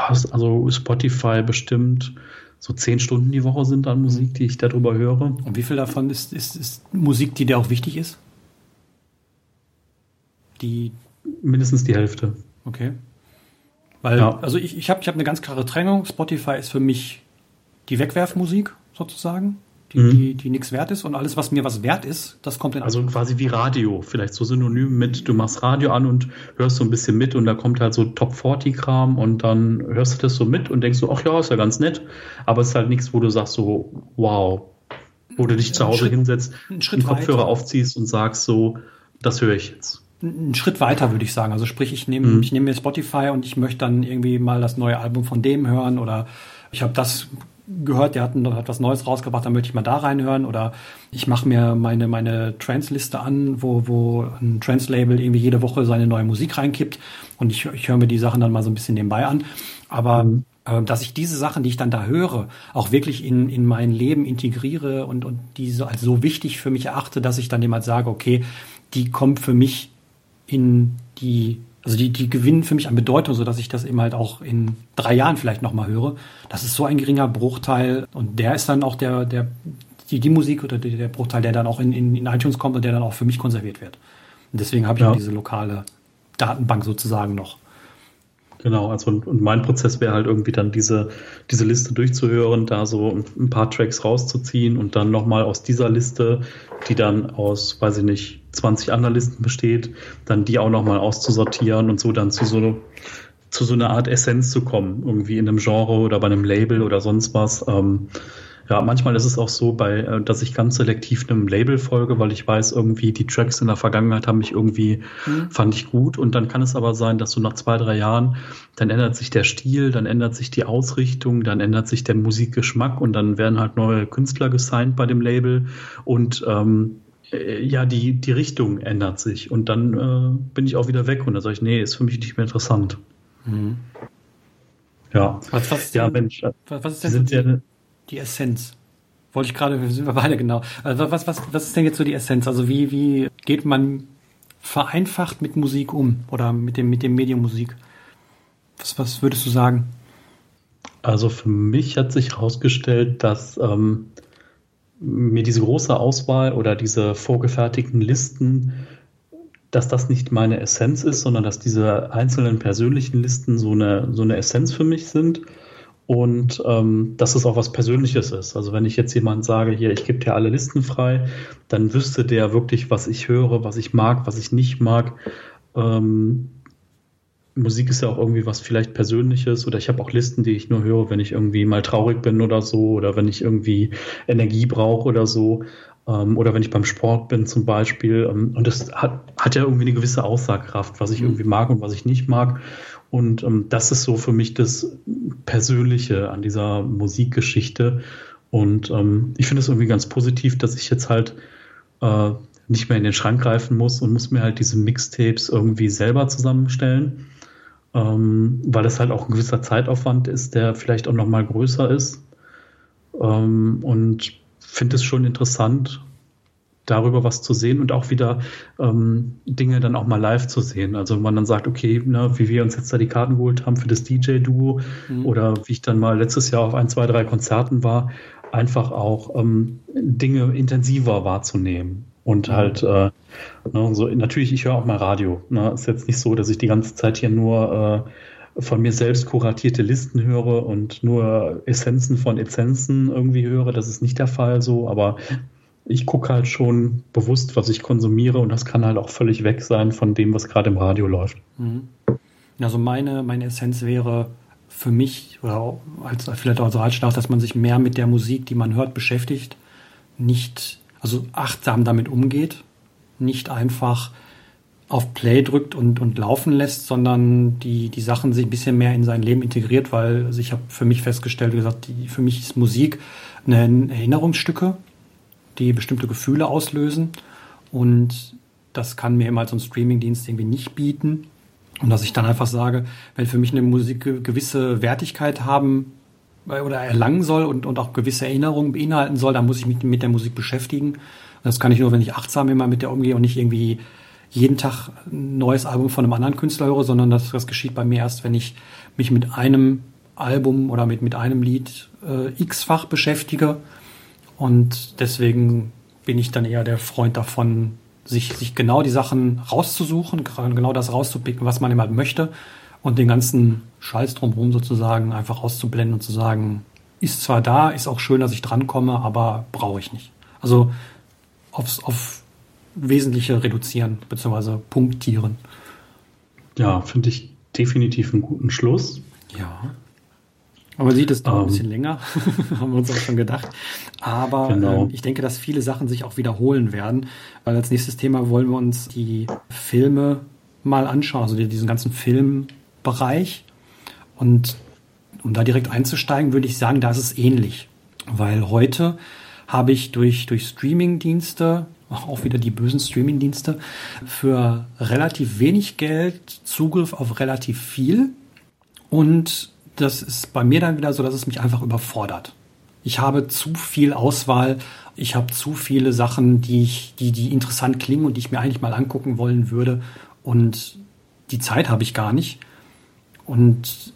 [0.08, 2.14] also Spotify bestimmt
[2.58, 5.20] so zehn Stunden die Woche sind an Musik, die ich darüber höre.
[5.20, 8.18] Und wie viel davon ist, ist, ist Musik, die dir auch wichtig ist?
[10.60, 10.92] Die
[11.42, 12.34] mindestens die Hälfte.
[12.64, 12.92] Okay.
[14.00, 14.38] Weil, ja.
[14.38, 16.04] also ich, ich habe ich hab eine ganz klare Trennung.
[16.04, 17.22] Spotify ist für mich
[17.88, 18.72] die Wegwerfmusik.
[18.94, 19.58] sozusagen,
[19.92, 20.10] die, mhm.
[20.10, 22.82] die, die nichts wert ist und alles, was mir was wert ist, das kommt in
[22.82, 26.84] Also quasi wie Radio, vielleicht so synonym mit, du machst Radio an und hörst so
[26.84, 30.22] ein bisschen mit und da kommt halt so Top 40 Kram und dann hörst du
[30.22, 32.02] das so mit und denkst so, ach ja, ist ja ganz nett,
[32.46, 34.62] aber es ist halt nichts, wo du sagst so, wow,
[35.36, 37.48] wo du dich zu Hause Schritt, hinsetzt, einen Kopfhörer weiter.
[37.48, 38.78] aufziehst und sagst so,
[39.20, 40.02] das höre ich jetzt.
[40.22, 41.52] Einen Schritt weiter würde ich sagen.
[41.52, 42.42] Also sprich, ich nehme mhm.
[42.42, 45.66] ich nehme mir Spotify und ich möchte dann irgendwie mal das neue Album von dem
[45.66, 46.26] hören oder
[46.70, 47.28] ich habe das
[47.84, 50.72] gehört, der hat, hat was Neues rausgebracht, dann möchte ich mal da reinhören oder
[51.10, 56.06] ich mache mir meine meine Trance-Liste an, wo wo ein Trance-Label irgendwie jede Woche seine
[56.06, 56.98] neue Musik reinkippt
[57.38, 59.44] und ich, ich höre mir die Sachen dann mal so ein bisschen nebenbei an.
[59.88, 60.44] Aber mhm.
[60.64, 63.90] äh, dass ich diese Sachen, die ich dann da höre, auch wirklich in, in mein
[63.90, 67.62] Leben integriere und, und die so als so wichtig für mich erachte, dass ich dann
[67.62, 68.44] jemand sage, okay,
[68.94, 69.90] die kommt für mich
[70.46, 74.00] in die, also die, die gewinnen für mich an Bedeutung, so dass ich das eben
[74.00, 76.16] halt auch in drei Jahren vielleicht nochmal höre.
[76.48, 79.48] Das ist so ein geringer Bruchteil und der ist dann auch der, der,
[80.10, 82.76] die, die Musik oder der, der Bruchteil, der dann auch in, in, in iTunes kommt
[82.76, 83.98] und der dann auch für mich konserviert wird.
[84.52, 85.12] Und deswegen habe ich ja.
[85.12, 85.84] diese lokale
[86.36, 87.56] Datenbank sozusagen noch.
[88.62, 91.08] Genau, also und, und mein Prozess wäre halt irgendwie dann diese,
[91.50, 96.42] diese Liste durchzuhören, da so ein paar Tracks rauszuziehen und dann nochmal aus dieser Liste,
[96.88, 99.90] die dann aus, weiß ich nicht, 20 anderen Listen besteht,
[100.26, 102.80] dann die auch nochmal auszusortieren und so dann zu so,
[103.50, 106.82] zu so einer Art Essenz zu kommen, irgendwie in einem Genre oder bei einem Label
[106.82, 107.64] oder sonst was.
[107.66, 108.08] Ähm,
[108.68, 112.18] ja, manchmal ist es auch so, bei, äh, dass ich ganz selektiv einem Label folge,
[112.18, 115.50] weil ich weiß, irgendwie die Tracks in der Vergangenheit haben mich irgendwie, mhm.
[115.50, 116.18] fand ich gut.
[116.18, 118.36] Und dann kann es aber sein, dass so nach zwei, drei Jahren,
[118.76, 123.00] dann ändert sich der Stil, dann ändert sich die Ausrichtung, dann ändert sich der Musikgeschmack
[123.00, 125.66] und dann werden halt neue Künstler gesigned bei dem Label.
[126.04, 127.02] Und ähm,
[127.32, 129.50] äh, ja, die, die Richtung ändert sich.
[129.50, 132.04] Und dann äh, bin ich auch wieder weg und dann sage ich, nee, ist für
[132.04, 132.98] mich nicht mehr interessant.
[133.44, 133.76] Mhm.
[135.12, 135.40] Ja.
[135.50, 136.42] Was, was ja, Mensch.
[136.68, 137.60] Was, was ist denn die,
[138.12, 138.74] die Essenz?
[139.32, 140.60] Wollte ich gerade, sind wir beide genau.
[140.84, 142.46] Also was, was, was ist denn jetzt so die Essenz?
[142.46, 144.04] Also wie, wie geht man
[144.60, 147.74] vereinfacht mit Musik um oder mit dem, mit dem Medium Musik?
[148.78, 149.88] Was, was würdest du sagen?
[151.00, 154.10] Also für mich hat sich herausgestellt, dass ähm,
[155.00, 158.86] mir diese große Auswahl oder diese vorgefertigten Listen,
[159.70, 164.22] dass das nicht meine Essenz ist, sondern dass diese einzelnen persönlichen Listen so eine, so
[164.22, 165.40] eine Essenz für mich sind
[166.12, 168.54] und ähm, dass es auch was Persönliches ist.
[168.54, 171.24] Also wenn ich jetzt jemand sage, hier, ich gebe dir alle Listen frei,
[171.68, 175.14] dann wüsste der wirklich, was ich höre, was ich mag, was ich nicht mag.
[175.74, 176.50] Ähm,
[177.54, 180.68] Musik ist ja auch irgendwie was vielleicht Persönliches oder ich habe auch Listen, die ich
[180.68, 183.92] nur höre, wenn ich irgendwie mal traurig bin oder so oder wenn ich irgendwie
[184.28, 185.64] Energie brauche oder so
[186.06, 188.28] ähm, oder wenn ich beim Sport bin zum Beispiel.
[188.30, 191.28] Ähm, und das hat, hat ja irgendwie eine gewisse Aussagekraft, was ich mhm.
[191.28, 192.60] irgendwie mag und was ich nicht mag.
[193.12, 194.98] Und ähm, das ist so für mich das
[195.46, 198.00] Persönliche an dieser Musikgeschichte.
[198.50, 201.36] Und ähm, ich finde es irgendwie ganz positiv, dass ich jetzt halt
[202.00, 202.30] äh,
[202.66, 206.26] nicht mehr in den Schrank greifen muss und muss mir halt diese Mixtapes irgendwie selber
[206.26, 207.26] zusammenstellen
[207.94, 211.90] ähm, weil es halt auch ein gewisser Zeitaufwand ist, der vielleicht auch noch mal größer
[211.90, 212.22] ist.
[213.20, 216.02] Ähm, und finde es schon interessant,
[216.86, 218.40] darüber was zu sehen und auch wieder
[218.78, 220.96] ähm, Dinge dann auch mal live zu sehen.
[220.96, 223.66] Also wenn man dann sagt, okay, ne, wie wir uns jetzt da die Karten geholt
[223.66, 225.26] haben für das DJ-Duo mhm.
[225.26, 228.10] oder wie ich dann mal letztes Jahr auf ein, zwei, drei Konzerten war,
[228.50, 232.06] einfach auch ähm, Dinge intensiver wahrzunehmen.
[232.24, 232.52] Und mhm.
[232.52, 233.10] halt, äh,
[233.72, 235.42] ne, so, natürlich, ich höre auch mal Radio.
[235.50, 235.72] Ne?
[235.72, 238.10] Ist jetzt nicht so, dass ich die ganze Zeit hier nur äh,
[238.60, 243.72] von mir selbst kuratierte Listen höre und nur Essenzen von Essenzen irgendwie höre.
[243.72, 245.16] Das ist nicht der Fall so, aber
[245.84, 249.62] ich gucke halt schon bewusst, was ich konsumiere und das kann halt auch völlig weg
[249.62, 251.38] sein von dem, was gerade im Radio läuft.
[251.58, 251.88] Mhm.
[252.60, 254.30] Also meine, meine Essenz wäre
[254.68, 258.46] für mich oder als vielleicht auch als Ratschlag, dass man sich mehr mit der Musik,
[258.46, 259.56] die man hört, beschäftigt,
[260.18, 262.62] nicht also achtsam damit umgeht,
[263.18, 264.12] nicht einfach
[264.88, 268.94] auf Play drückt und, und laufen lässt, sondern die, die Sachen sich ein bisschen mehr
[268.94, 272.40] in sein Leben integriert, weil also ich habe für mich festgestellt, gesagt, die, für mich
[272.40, 272.98] ist Musik
[273.46, 274.76] eine Erinnerungsstücke,
[275.58, 277.10] die bestimmte Gefühle auslösen
[277.70, 278.34] und
[278.72, 281.26] das kann mir immer so ein Streamingdienst irgendwie nicht bieten.
[281.80, 282.84] Und dass ich dann einfach sage,
[283.16, 285.92] wenn für mich eine Musik gewisse Wertigkeit haben
[286.46, 290.02] oder erlangen soll und, und auch gewisse Erinnerungen beinhalten soll, dann muss ich mich mit
[290.02, 290.94] der Musik beschäftigen.
[291.42, 293.78] Das kann ich nur, wenn ich achtsam immer mit der umgehe und nicht irgendwie
[294.30, 297.84] jeden Tag ein neues Album von einem anderen Künstler höre, sondern das, das geschieht bei
[297.84, 298.54] mir erst, wenn ich
[298.96, 299.82] mich mit einem
[300.14, 303.56] Album oder mit, mit einem Lied äh, x-fach beschäftige.
[304.42, 305.70] Und deswegen
[306.04, 310.24] bin ich dann eher der Freund davon, sich, sich genau die Sachen rauszusuchen,
[310.56, 312.32] genau das rauszupicken, was man immer möchte
[312.82, 316.64] und den ganzen Scheiß drumherum sozusagen einfach auszublenden und zu sagen,
[316.98, 320.10] ist zwar da, ist auch schön, dass ich drankomme, aber brauche ich nicht.
[320.40, 320.72] Also
[321.52, 322.24] aufs, auf
[322.74, 324.56] Wesentliche reduzieren bzw.
[324.70, 325.36] punktieren.
[326.58, 329.02] Ja, finde ich definitiv einen guten Schluss.
[329.38, 329.72] Ja.
[330.82, 332.00] Aber sieht es doch ähm, ein bisschen länger,
[332.58, 333.48] haben wir uns auch schon gedacht.
[334.00, 334.86] Aber genau.
[334.86, 337.06] äh, ich denke, dass viele Sachen sich auch wiederholen werden,
[337.44, 340.22] weil als nächstes Thema wollen wir uns die Filme
[340.64, 343.44] mal anschauen, also diesen ganzen Filmbereich.
[344.16, 344.56] Und
[345.22, 347.68] um da direkt einzusteigen, würde ich sagen, da ist es ähnlich.
[348.10, 348.98] Weil heute
[349.46, 353.60] habe ich durch, durch Streaming-Dienste, auch wieder die bösen Streaming-Dienste,
[354.04, 358.08] für relativ wenig Geld Zugriff auf relativ viel.
[358.90, 362.34] Und das ist bei mir dann wieder so, dass es mich einfach überfordert.
[362.84, 364.58] Ich habe zu viel Auswahl,
[364.96, 368.40] ich habe zu viele Sachen, die ich, die, die interessant klingen und die ich mir
[368.40, 369.82] eigentlich mal angucken wollen würde.
[370.22, 370.78] Und
[371.30, 372.40] die Zeit habe ich gar nicht.
[373.24, 373.94] Und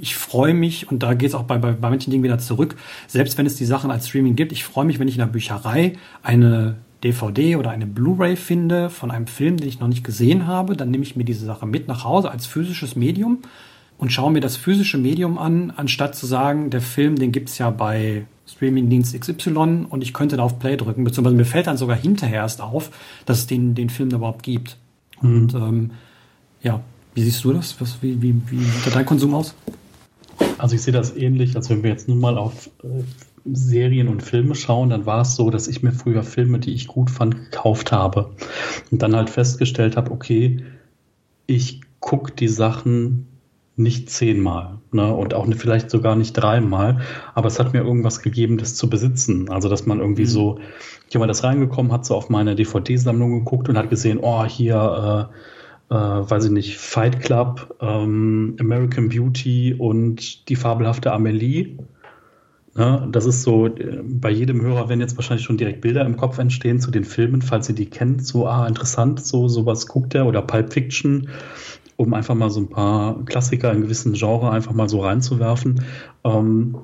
[0.00, 2.76] ich freue mich, und da geht es auch bei, bei, bei manchen Dingen wieder zurück,
[3.06, 5.26] selbst wenn es die Sachen als Streaming gibt, ich freue mich, wenn ich in der
[5.26, 10.46] Bücherei eine DVD oder eine Blu-ray finde von einem Film, den ich noch nicht gesehen
[10.46, 13.38] habe, dann nehme ich mir diese Sache mit nach Hause als physisches Medium
[13.98, 17.70] und schaue mir das physische Medium an, anstatt zu sagen, der Film, den gibt's ja
[17.70, 21.96] bei Streamingdienst XY und ich könnte da auf Play drücken, beziehungsweise mir fällt dann sogar
[21.96, 22.90] hinterher erst auf,
[23.26, 24.78] dass es den, den Film überhaupt gibt.
[25.20, 25.36] Mhm.
[25.36, 25.90] Und ähm,
[26.62, 26.80] ja,
[27.14, 27.80] wie siehst du das?
[27.80, 29.54] Was, wie, wie, wie sieht dein Konsum aus?
[30.56, 33.02] Also ich sehe das ähnlich, als wenn wir jetzt nun mal auf äh,
[33.44, 36.86] Serien und Filme schauen, dann war es so, dass ich mir früher Filme, die ich
[36.86, 38.30] gut fand, gekauft habe.
[38.90, 40.64] Und dann halt festgestellt habe, okay,
[41.46, 43.26] ich gucke die Sachen
[43.78, 45.14] nicht zehnmal ne?
[45.14, 47.00] und auch vielleicht sogar nicht dreimal,
[47.34, 49.50] aber es hat mir irgendwas gegeben, das zu besitzen.
[49.50, 50.28] Also dass man irgendwie mhm.
[50.28, 50.58] so,
[51.10, 55.30] jemand das reingekommen hat, so auf meine DVD-Sammlung geguckt und hat gesehen, oh, hier,
[55.90, 61.78] äh, äh, weiß ich nicht, Fight Club, ähm, American Beauty und die fabelhafte Amelie.
[62.74, 63.08] Ne?
[63.10, 66.38] Das ist so, äh, bei jedem Hörer werden jetzt wahrscheinlich schon direkt Bilder im Kopf
[66.38, 68.26] entstehen zu den Filmen, falls ihr die kennt.
[68.26, 71.28] So, ah, interessant, so sowas guckt er oder Pulp Fiction
[71.98, 75.82] um einfach mal so ein paar Klassiker in gewissen Genre einfach mal so reinzuwerfen.
[76.24, 76.76] Ähm,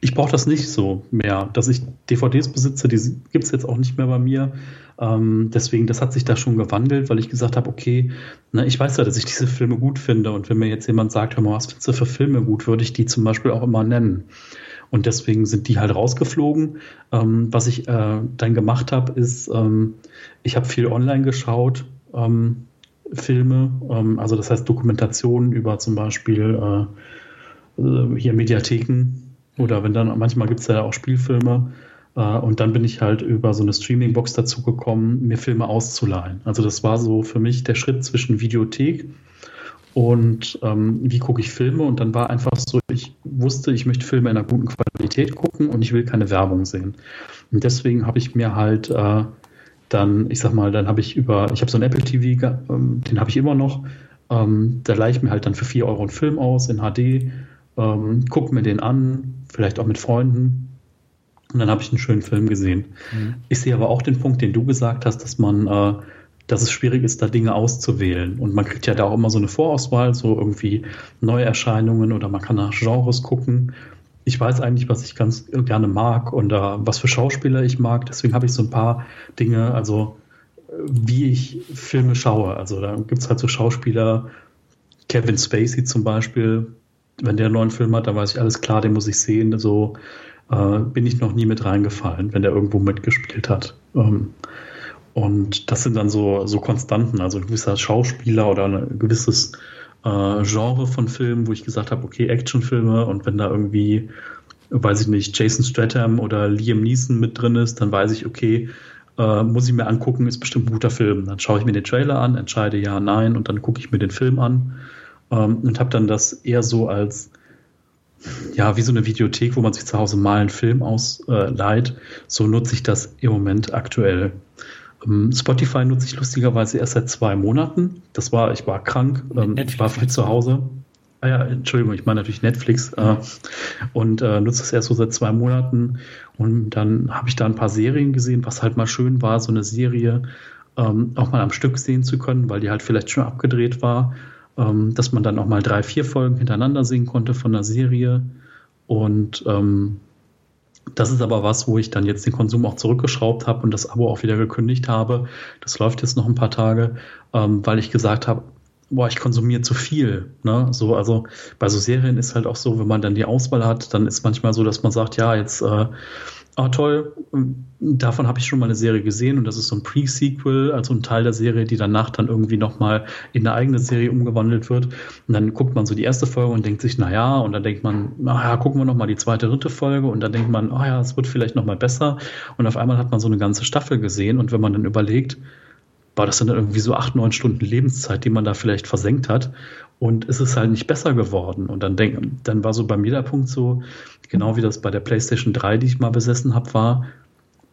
[0.00, 2.98] ich brauche das nicht so mehr, dass ich DVDs besitze, die
[3.32, 4.52] gibt es jetzt auch nicht mehr bei mir.
[5.00, 8.10] Ähm, deswegen, das hat sich da schon gewandelt, weil ich gesagt habe, okay,
[8.52, 10.32] ne, ich weiß ja, dass ich diese Filme gut finde.
[10.32, 12.82] Und wenn mir jetzt jemand sagt, hör mal, was findest du für Filme gut, würde
[12.82, 14.24] ich die zum Beispiel auch immer nennen.
[14.90, 16.76] Und deswegen sind die halt rausgeflogen.
[17.10, 19.94] Ähm, was ich äh, dann gemacht habe, ist, ähm,
[20.42, 21.86] ich habe viel online geschaut.
[22.14, 22.67] Ähm,
[23.12, 26.86] Filme, ähm, also das heißt Dokumentationen über zum Beispiel
[27.78, 29.14] äh, hier Mediatheken
[29.58, 31.72] oder wenn dann, manchmal gibt es ja auch Spielfilme
[32.16, 36.40] äh, und dann bin ich halt über so eine Streaming-Box dazu gekommen, mir Filme auszuleihen.
[36.44, 39.08] Also das war so für mich der Schritt zwischen Videothek
[39.94, 44.06] und ähm, wie gucke ich Filme und dann war einfach so, ich wusste, ich möchte
[44.06, 46.94] Filme in einer guten Qualität gucken und ich will keine Werbung sehen.
[47.50, 49.24] Und deswegen habe ich mir halt äh,
[49.88, 53.00] dann, ich sag mal, dann habe ich über, ich habe so ein Apple TV, ähm,
[53.02, 53.84] den habe ich immer noch.
[54.30, 57.30] Ähm, da leihe ich mir halt dann für 4 Euro einen Film aus in HD,
[57.76, 60.68] ähm, gucke mir den an, vielleicht auch mit Freunden.
[61.52, 62.86] Und dann habe ich einen schönen Film gesehen.
[63.12, 63.36] Mhm.
[63.48, 65.94] Ich sehe aber auch den Punkt, den du gesagt hast, dass man, äh,
[66.46, 68.38] dass es schwierig ist, da Dinge auszuwählen.
[68.38, 70.82] Und man kriegt ja da auch immer so eine Vorauswahl, so irgendwie
[71.22, 73.72] Neuerscheinungen oder man kann nach Genres gucken
[74.28, 78.06] ich weiß eigentlich, was ich ganz gerne mag und uh, was für Schauspieler ich mag.
[78.06, 79.06] Deswegen habe ich so ein paar
[79.38, 80.16] Dinge, also
[80.86, 82.56] wie ich Filme schaue.
[82.56, 84.30] Also da gibt es halt so Schauspieler,
[85.08, 86.74] Kevin Spacey zum Beispiel,
[87.22, 89.58] wenn der einen neuen Film hat, dann weiß ich alles klar, den muss ich sehen.
[89.58, 89.94] So
[90.50, 93.74] äh, bin ich noch nie mit reingefallen, wenn der irgendwo mitgespielt hat.
[93.94, 94.34] Ähm,
[95.14, 99.52] und das sind dann so, so Konstanten, also ein gewisser Schauspieler oder ein gewisses
[100.04, 104.08] äh, Genre von Filmen, wo ich gesagt habe, okay, Actionfilme und wenn da irgendwie,
[104.70, 108.68] weiß ich nicht, Jason Stratham oder Liam Neeson mit drin ist, dann weiß ich, okay,
[109.18, 111.26] äh, muss ich mir angucken, ist bestimmt ein guter Film.
[111.26, 113.98] Dann schaue ich mir den Trailer an, entscheide ja, nein und dann gucke ich mir
[113.98, 114.74] den Film an
[115.30, 117.30] ähm, und habe dann das eher so als
[118.54, 121.90] ja, wie so eine Videothek, wo man sich zu Hause mal einen Film ausleiht.
[121.90, 121.92] Äh,
[122.26, 124.32] so nutze ich das im Moment aktuell.
[125.06, 128.02] Ähm, Spotify nutze ich lustigerweise erst seit zwei Monaten.
[128.12, 130.62] Das war, ich war krank, ähm, ich war viel zu Hause.
[131.20, 133.16] Ah ja, Entschuldigung, ich meine natürlich Netflix äh,
[133.92, 135.98] und äh, nutze es erst so seit zwei Monaten.
[136.36, 139.50] Und dann habe ich da ein paar Serien gesehen, was halt mal schön war, so
[139.50, 140.22] eine Serie
[140.76, 144.14] ähm, auch mal am Stück sehen zu können, weil die halt vielleicht schon abgedreht war,
[144.56, 148.22] ähm, dass man dann auch mal drei, vier Folgen hintereinander sehen konnte von der Serie.
[148.86, 149.96] Und ähm,
[150.94, 153.88] das ist aber was, wo ich dann jetzt den Konsum auch zurückgeschraubt habe und das
[153.88, 155.26] Abo auch wieder gekündigt habe.
[155.60, 156.96] Das läuft jetzt noch ein paar Tage,
[157.32, 158.42] ähm, weil ich gesagt habe,
[158.90, 160.30] boah, ich konsumiere zu viel.
[160.42, 160.68] Ne?
[160.72, 161.24] So, also
[161.58, 164.24] bei so Serien ist halt auch so, wenn man dann die Auswahl hat, dann ist
[164.24, 165.86] manchmal so, dass man sagt, ja, jetzt äh,
[166.58, 167.14] Ah, toll.
[167.78, 170.92] Davon habe ich schon mal eine Serie gesehen und das ist so ein Pre-Sequel, also
[170.92, 174.86] ein Teil der Serie, die danach dann irgendwie nochmal in eine eigene Serie umgewandelt wird.
[174.86, 177.84] Und dann guckt man so die erste Folge und denkt sich, naja, und dann denkt
[177.84, 180.98] man, naja, gucken wir nochmal die zweite, dritte Folge und dann denkt man, oh ja,
[181.00, 182.18] es wird vielleicht nochmal besser.
[182.56, 185.38] Und auf einmal hat man so eine ganze Staffel gesehen und wenn man dann überlegt,
[186.16, 189.52] boah, das dann irgendwie so acht, neun Stunden Lebenszeit, die man da vielleicht versenkt hat.
[189.98, 191.66] Und es ist halt nicht besser geworden.
[191.66, 193.82] Und dann, denk, dann war so bei mir der Punkt so,
[194.28, 197.06] genau wie das bei der PlayStation 3, die ich mal besessen habe, war,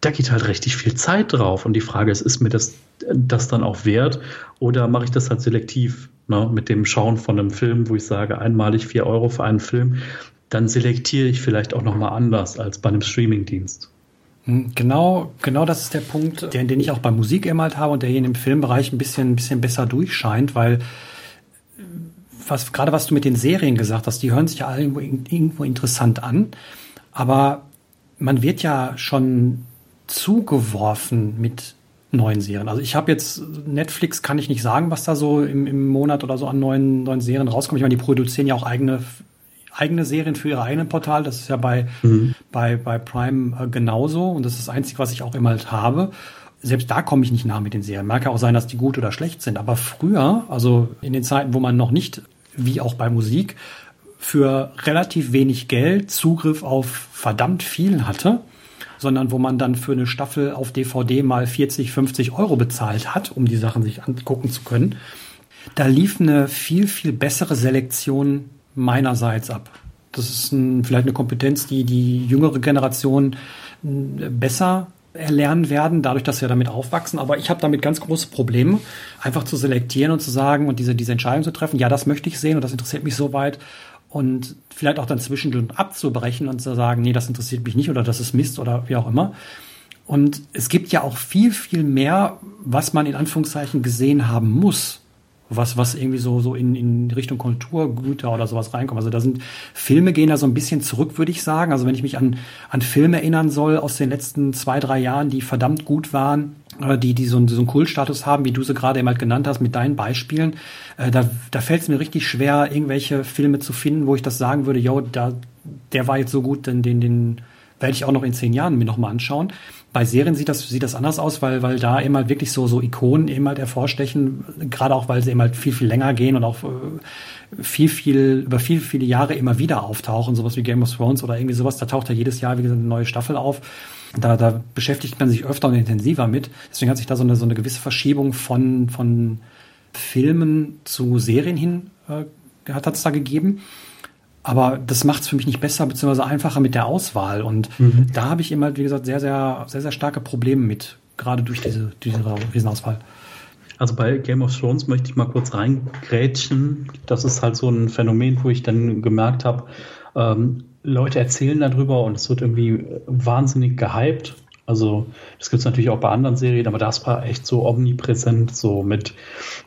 [0.02, 1.66] da geht halt richtig viel Zeit drauf.
[1.66, 2.76] Und die Frage ist, ist mir das,
[3.14, 4.20] das dann auch wert
[4.60, 8.06] oder mache ich das halt selektiv ne, mit dem Schauen von einem Film, wo ich
[8.06, 9.98] sage, einmalig vier Euro für einen Film,
[10.50, 13.90] dann selektiere ich vielleicht auch nochmal anders als bei einem Streamingdienst.
[14.46, 17.78] Hm, genau, genau das ist der Punkt, den, den ich auch bei Musik immer halt
[17.78, 20.80] habe und der hier in dem Filmbereich ein bisschen, ein bisschen besser durchscheint, weil
[22.48, 25.00] was, gerade was du mit den Serien gesagt hast, die hören sich ja alle irgendwo,
[25.00, 26.50] irgendwo interessant an,
[27.12, 27.64] aber
[28.18, 29.66] man wird ja schon
[30.08, 31.76] zugeworfen mit
[32.12, 32.70] neuen Serien.
[32.70, 36.24] Also ich habe jetzt Netflix, kann ich nicht sagen, was da so im, im Monat
[36.24, 37.80] oder so an neuen, neuen Serien rauskommt.
[37.80, 39.02] Ich meine, die produzieren ja auch eigene
[39.78, 41.24] eigene Serien für ihre eigenen Portal.
[41.24, 42.34] Das ist ja bei, mhm.
[42.52, 44.32] bei, bei Prime äh, genauso.
[44.32, 46.12] Und das ist das Einzige, was ich auch immer halt habe.
[46.62, 48.08] Selbst da komme ich nicht nah mit den Serien.
[48.08, 49.58] Mag ja auch sein, dass die gut oder schlecht sind.
[49.58, 52.22] Aber früher, also in den Zeiten, wo man noch nicht
[52.58, 53.56] wie auch bei Musik,
[54.18, 58.40] für relativ wenig Geld Zugriff auf verdammt viel hatte,
[58.98, 63.32] sondern wo man dann für eine Staffel auf DVD mal 40, 50 Euro bezahlt hat,
[63.32, 64.96] um die Sachen sich angucken zu können.
[65.76, 69.70] Da lief eine viel, viel bessere Selektion meinerseits ab.
[70.12, 73.36] Das ist ein, vielleicht eine Kompetenz, die die jüngere Generation
[73.84, 77.20] besser erlernen werden, dadurch, dass wir damit aufwachsen.
[77.20, 78.80] Aber ich habe damit ganz große Probleme,
[79.22, 82.30] einfach zu selektieren und zu sagen und diese, diese Entscheidung zu treffen, ja, das möchte
[82.30, 83.60] ich sehen und das interessiert mich so weit.
[84.10, 88.04] Und vielleicht auch dann zwischendurch abzubrechen und zu sagen, nee, das interessiert mich nicht oder
[88.04, 89.34] das ist Mist oder wie auch immer.
[90.06, 95.02] Und es gibt ja auch viel, viel mehr, was man in Anführungszeichen gesehen haben muss
[95.50, 98.98] was, was irgendwie so, so in, in Richtung Kulturgüter oder sowas reinkommt.
[98.98, 99.42] Also da sind
[99.74, 101.72] Filme gehen da so ein bisschen zurück, würde ich sagen.
[101.72, 102.38] Also wenn ich mich an,
[102.70, 106.98] an Filme erinnern soll aus den letzten zwei, drei Jahren, die verdammt gut waren, äh,
[106.98, 109.48] die, die so, einen, so einen Kultstatus haben, wie du sie gerade eben halt genannt
[109.48, 110.56] hast mit deinen Beispielen,
[110.98, 114.38] äh, da, da fällt es mir richtig schwer, irgendwelche Filme zu finden, wo ich das
[114.38, 115.34] sagen würde, yo, da,
[115.92, 117.42] der war jetzt so gut, denn den, den
[117.80, 119.52] werde ich auch noch in zehn Jahren mir nochmal anschauen.
[119.96, 122.68] Bei Serien sieht das, sieht das anders aus, weil, weil da immer halt wirklich so,
[122.68, 126.36] so Ikonen eben halt hervorstechen, gerade auch, weil sie eben halt viel, viel länger gehen
[126.36, 130.84] und auch äh, viel, viel, über viel, viele Jahre immer wieder auftauchen, sowas wie Game
[130.84, 133.38] of Thrones oder irgendwie sowas, da taucht ja jedes Jahr, wie gesagt, eine neue Staffel
[133.38, 133.62] auf.
[134.20, 136.50] Da, da beschäftigt man sich öfter und intensiver mit.
[136.70, 139.40] Deswegen hat sich da so eine, so eine gewisse Verschiebung von, von
[139.94, 142.26] Filmen zu Serien hin, äh,
[142.70, 143.62] hat es da gegeben.
[144.48, 147.42] Aber das macht es für mich nicht besser beziehungsweise einfacher mit der Auswahl.
[147.42, 148.06] Und mhm.
[148.14, 151.62] da habe ich immer, wie gesagt, sehr, sehr, sehr, sehr starke Probleme mit, gerade durch
[151.62, 152.22] diese, diese
[152.54, 153.00] Riesenauswahl.
[153.80, 156.92] Also bei Game of Thrones möchte ich mal kurz reingrätschen.
[157.08, 159.64] Das ist halt so ein Phänomen, wo ich dann gemerkt habe,
[160.16, 164.36] ähm, Leute erzählen darüber und es wird irgendwie wahnsinnig gehypt.
[164.68, 165.08] Also
[165.40, 168.84] das gibt es natürlich auch bei anderen Serien, aber das war echt so omnipräsent, so
[168.84, 169.16] mit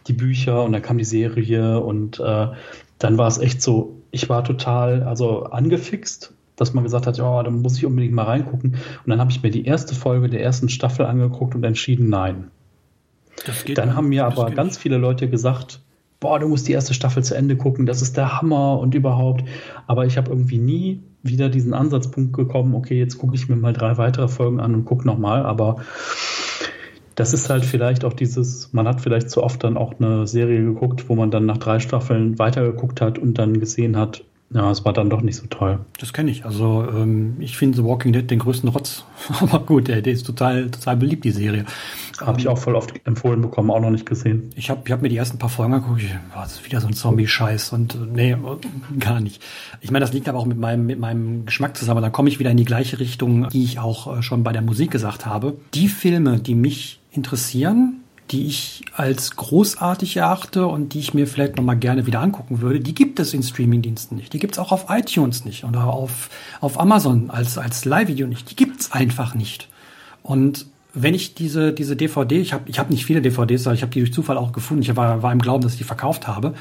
[0.07, 2.47] die Bücher und dann kam die Serie und äh,
[3.01, 7.43] dann war es echt so, ich war total also angefixt, dass man gesagt hat, ja,
[7.43, 8.73] da muss ich unbedingt mal reingucken.
[8.73, 12.51] Und dann habe ich mir die erste Folge der ersten Staffel angeguckt und entschieden, nein.
[13.75, 15.81] dann haben mir aber ganz viele Leute gesagt,
[16.21, 19.45] boah, du musst die erste Staffel zu Ende gucken, das ist der Hammer und überhaupt.
[19.87, 23.73] Aber ich habe irgendwie nie wieder diesen Ansatzpunkt gekommen, okay, jetzt gucke ich mir mal
[23.73, 25.47] drei weitere Folgen an und gucke nochmal.
[25.47, 25.77] Aber
[27.19, 30.63] das ist halt vielleicht auch dieses, man hat vielleicht zu oft dann auch eine Serie
[30.63, 34.85] geguckt, wo man dann nach drei Staffeln weitergeguckt hat und dann gesehen hat, ja, es
[34.85, 35.81] war dann doch nicht so toll.
[35.99, 36.47] Das kenne ich.
[36.47, 39.05] Also ähm, ich finde The Walking Dead den größten Rotz.
[39.41, 41.67] Aber gut, der, der ist total, total beliebt, die Serie.
[42.21, 44.51] Habe ich ähm, auch voll oft empfohlen bekommen, auch noch nicht gesehen.
[44.55, 46.03] Ich habe ich hab mir die ersten paar Folgen angeguckt,
[46.35, 48.37] oh, das ist wieder so ein Zombie-Scheiß und äh, nee,
[48.99, 49.43] gar nicht.
[49.81, 52.01] Ich meine, das liegt aber auch mit meinem, mit meinem Geschmack zusammen.
[52.01, 54.63] Da komme ich wieder in die gleiche Richtung, die ich auch äh, schon bei der
[54.63, 55.59] Musik gesagt habe.
[55.75, 58.01] Die Filme, die mich interessieren,
[58.31, 62.61] die ich als großartig erachte und die ich mir vielleicht noch mal gerne wieder angucken
[62.61, 64.33] würde, die gibt es in Streamingdiensten nicht.
[64.33, 68.51] Die gibt es auch auf iTunes nicht oder auf, auf Amazon als, als Live-Video nicht.
[68.51, 69.69] Die gibt es einfach nicht.
[70.23, 73.83] Und wenn ich diese, diese DVD, ich habe ich hab nicht viele DVDs, aber ich
[73.83, 76.27] habe die durch Zufall auch gefunden, ich war, war im Glauben, dass ich die verkauft
[76.27, 76.55] habe.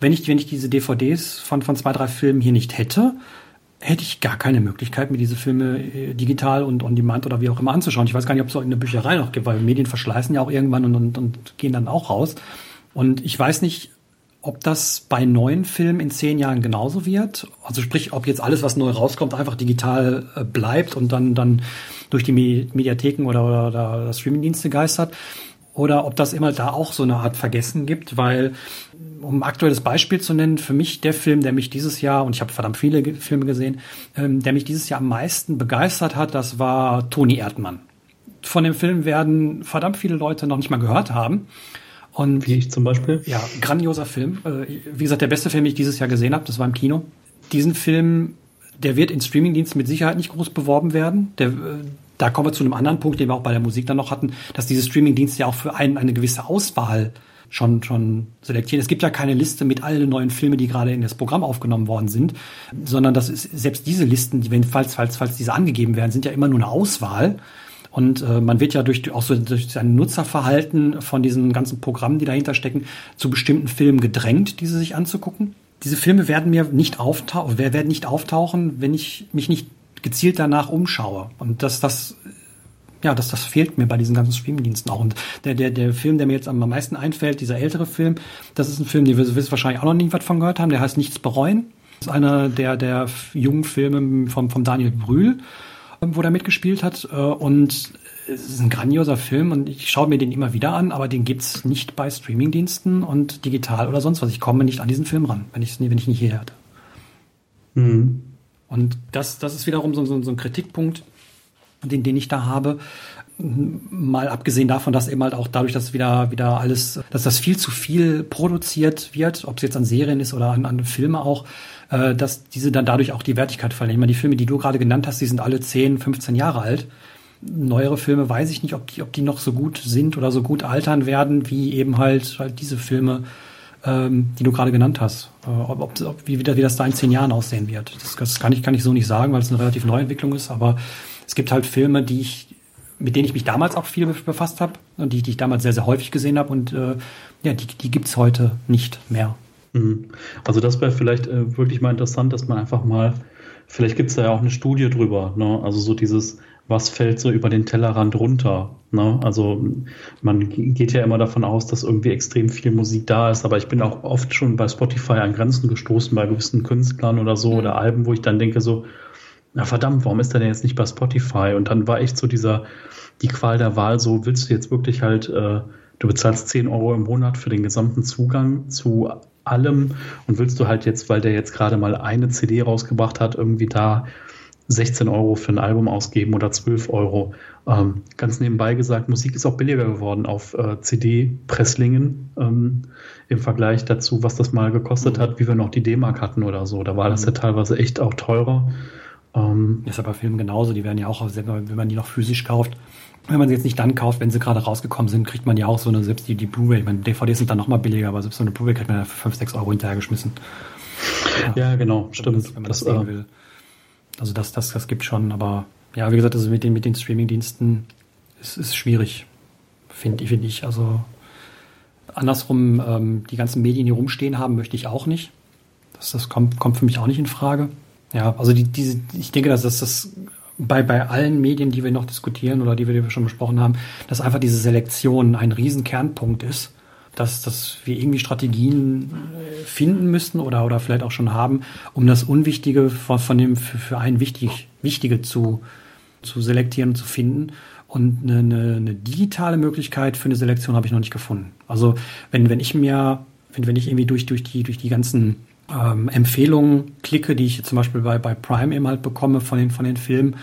[0.00, 3.14] Wenn ich, wenn ich diese DVDs von, von zwei, drei Filmen hier nicht hätte,
[3.84, 7.50] hätte ich gar keine Möglichkeit, mir diese Filme äh, digital und on demand oder wie
[7.50, 8.06] auch immer anzuschauen.
[8.06, 10.34] Ich weiß gar nicht, ob es auch in der Bücherei noch gibt, weil Medien verschleißen
[10.34, 12.34] ja auch irgendwann und, und, und gehen dann auch raus.
[12.94, 13.90] Und ich weiß nicht,
[14.40, 17.46] ob das bei neuen Filmen in zehn Jahren genauso wird.
[17.62, 21.60] Also sprich, ob jetzt alles, was neu rauskommt, einfach digital äh, bleibt und dann, dann
[22.08, 25.12] durch die Mediatheken oder, oder, oder Streamingdienste geistert.
[25.74, 28.52] Oder ob das immer da auch so eine Art Vergessen gibt, weil,
[29.20, 32.36] um ein aktuelles Beispiel zu nennen, für mich der Film, der mich dieses Jahr, und
[32.36, 33.80] ich habe verdammt viele Filme gesehen,
[34.16, 37.80] ähm, der mich dieses Jahr am meisten begeistert hat, das war Toni Erdmann.
[38.42, 41.48] Von dem Film werden verdammt viele Leute noch nicht mal gehört haben.
[42.12, 43.22] Und Wie ich zum Beispiel?
[43.26, 44.38] Ja, grandioser Film.
[44.44, 46.72] Äh, wie gesagt, der beste Film, den ich dieses Jahr gesehen habe, das war im
[46.72, 47.02] Kino.
[47.52, 48.34] Diesen Film,
[48.78, 51.32] der wird in Streamingdiensten mit Sicherheit nicht groß beworben werden.
[51.38, 51.52] Der, äh,
[52.18, 54.10] da kommen wir zu einem anderen Punkt, den wir auch bei der Musik dann noch
[54.10, 57.12] hatten, dass diese Streamingdienste ja auch für einen eine gewisse Auswahl
[57.50, 58.80] schon, schon selektieren.
[58.80, 61.86] Es gibt ja keine Liste mit allen neuen Filmen, die gerade in das Programm aufgenommen
[61.86, 62.34] worden sind,
[62.84, 66.24] sondern das ist selbst diese Listen, die, wenn, falls, falls, falls diese angegeben werden, sind
[66.24, 67.36] ja immer nur eine Auswahl.
[67.90, 72.18] Und äh, man wird ja durch auch so durch sein Nutzerverhalten von diesen ganzen Programmen,
[72.18, 75.54] die dahinter stecken, zu bestimmten Filmen gedrängt, diese sich anzugucken.
[75.84, 79.68] Diese Filme werden mir nicht auftauchen, werden nicht auftauchen, wenn ich mich nicht
[80.02, 81.30] gezielt danach umschaue.
[81.38, 82.16] Und dass das
[83.02, 84.98] ja, das, das fehlt mir bei diesen ganzen Streamingdiensten auch.
[84.98, 85.14] Und
[85.44, 88.14] der, der, der Film, der mir jetzt am meisten einfällt, dieser ältere Film,
[88.54, 90.80] das ist ein Film, den wir, wahrscheinlich auch noch nie was von gehört haben, der
[90.80, 91.66] heißt Nichts bereuen.
[92.00, 95.38] Das ist einer der, der jungen Filme vom, vom Daniel Brühl
[96.12, 97.08] wo er mitgespielt hat.
[97.12, 97.92] Äh, und
[98.28, 101.24] es ist ein grandioser Film und ich schaue mir den immer wieder an, aber den
[101.24, 104.30] gibt's nicht bei Streamingdiensten und digital oder sonst was.
[104.30, 106.54] Ich komme nicht an diesen Film ran, wenn ich, wenn ich nicht hierher hatte.
[107.74, 108.22] Mhm.
[108.68, 111.02] Und das, das ist wiederum so, so, so ein Kritikpunkt,
[111.82, 112.78] den, den ich da habe.
[113.36, 117.56] Mal abgesehen davon, dass eben halt auch dadurch, dass wieder, wieder alles, dass das viel
[117.56, 121.44] zu viel produziert wird, ob es jetzt an Serien ist oder an, an Filme auch,
[121.90, 123.98] äh, dass diese dann dadurch auch die Wertigkeit verlieren.
[123.98, 126.62] Ich meine, die Filme, die du gerade genannt hast, die sind alle 10, 15 Jahre
[126.62, 126.86] alt.
[127.46, 130.42] Neuere Filme weiß ich nicht, ob die, ob die noch so gut sind oder so
[130.42, 133.24] gut altern werden, wie eben halt, halt diese Filme,
[133.84, 135.30] ähm, die du gerade genannt hast.
[135.46, 137.94] Äh, ob, ob, wie, wie das da in zehn Jahren aussehen wird.
[138.02, 140.32] Das, das kann, ich, kann ich so nicht sagen, weil es eine relativ neue Entwicklung
[140.34, 140.76] ist, aber
[141.26, 142.48] es gibt halt Filme, die ich
[142.98, 145.72] mit denen ich mich damals auch viel befasst habe und die, die ich damals sehr,
[145.72, 146.94] sehr häufig gesehen habe und äh,
[147.42, 149.34] ja, die, die gibt's heute nicht mehr.
[149.72, 150.06] Mhm.
[150.44, 153.14] Also das wäre vielleicht äh, wirklich mal interessant, dass man einfach mal,
[153.66, 155.60] vielleicht gibt es da ja auch eine Studie drüber, ne?
[155.62, 158.76] also so dieses, was fällt so über den Tellerrand runter.
[158.90, 159.20] Ne?
[159.22, 159.62] Also
[160.22, 163.68] man geht ja immer davon aus, dass irgendwie extrem viel Musik da ist, aber ich
[163.68, 167.58] bin auch oft schon bei Spotify an Grenzen gestoßen bei gewissen Künstlern oder so mhm.
[167.58, 168.86] oder Alben, wo ich dann denke so,
[169.52, 171.54] na verdammt, warum ist der denn jetzt nicht bei Spotify?
[171.54, 172.64] Und dann war echt so dieser,
[173.22, 175.60] die Qual der Wahl, so willst du jetzt wirklich halt, äh,
[175.98, 179.10] du bezahlst 10 Euro im Monat für den gesamten Zugang zu
[179.44, 179.92] allem
[180.26, 183.66] und willst du halt jetzt, weil der jetzt gerade mal eine CD rausgebracht hat, irgendwie
[183.66, 184.06] da
[184.68, 187.34] 16 Euro für ein Album ausgeben oder 12 Euro.
[187.66, 192.82] Ähm, ganz nebenbei gesagt, Musik ist auch billiger geworden auf äh, CD-Presslingen ähm,
[193.28, 195.22] im Vergleich dazu, was das mal gekostet mhm.
[195.22, 196.82] hat, wie wir noch die D-Mark hatten oder so.
[196.82, 197.26] Da war das mhm.
[197.26, 198.70] ja teilweise echt auch teurer.
[199.34, 202.06] Ähm, das ist aber bei Filmen genauso, die werden ja auch, wenn man die noch
[202.06, 202.76] physisch kauft,
[203.28, 205.66] wenn man sie jetzt nicht dann kauft, wenn sie gerade rausgekommen sind, kriegt man ja
[205.66, 208.20] auch so eine, selbst die, die Blu-ray, ich meine, DVDs sind dann nochmal billiger, aber
[208.20, 210.32] selbst so eine Blu-ray kriegt man ja für 5, 6 Euro hinterhergeschmissen.
[211.56, 212.44] Ja, ja genau, stimmt.
[212.54, 213.24] Wenn man das, das sehen äh, will.
[214.18, 216.94] Also das, das, das gibt schon, aber ja, wie gesagt, also mit den, mit den
[216.94, 217.86] Streaming-Diensten
[218.40, 219.26] ist, ist schwierig,
[219.88, 220.64] finde find ich.
[220.64, 221.00] Also
[222.14, 225.30] andersrum, ähm, die ganzen Medien, die rumstehen haben, möchte ich auch nicht.
[225.94, 227.68] Das, das kommt, kommt für mich auch nicht in Frage.
[228.12, 230.10] Ja, also die, diese, ich denke, dass das, das
[230.58, 233.74] bei, bei allen Medien, die wir noch diskutieren oder die wir schon besprochen haben,
[234.08, 236.72] dass einfach diese Selektion ein Riesenkernpunkt ist,
[237.16, 239.10] dass, dass wir irgendwie Strategien
[239.64, 241.60] finden müssten oder, oder vielleicht auch schon haben,
[241.92, 245.62] um das Unwichtige von, von dem für, für einen wichtig, Wichtige zu,
[246.22, 247.52] zu selektieren und zu finden.
[247.86, 251.52] Und eine, eine, eine digitale Möglichkeit für eine Selektion habe ich noch nicht gefunden.
[251.68, 251.94] Also
[252.30, 255.36] wenn, wenn ich mir, wenn, wenn ich irgendwie durch, durch, die, durch die ganzen
[255.70, 259.70] ähm, Empfehlungen klicke, die ich zum Beispiel bei, bei Prime eben halt bekomme von den,
[259.70, 260.36] von den Filmen,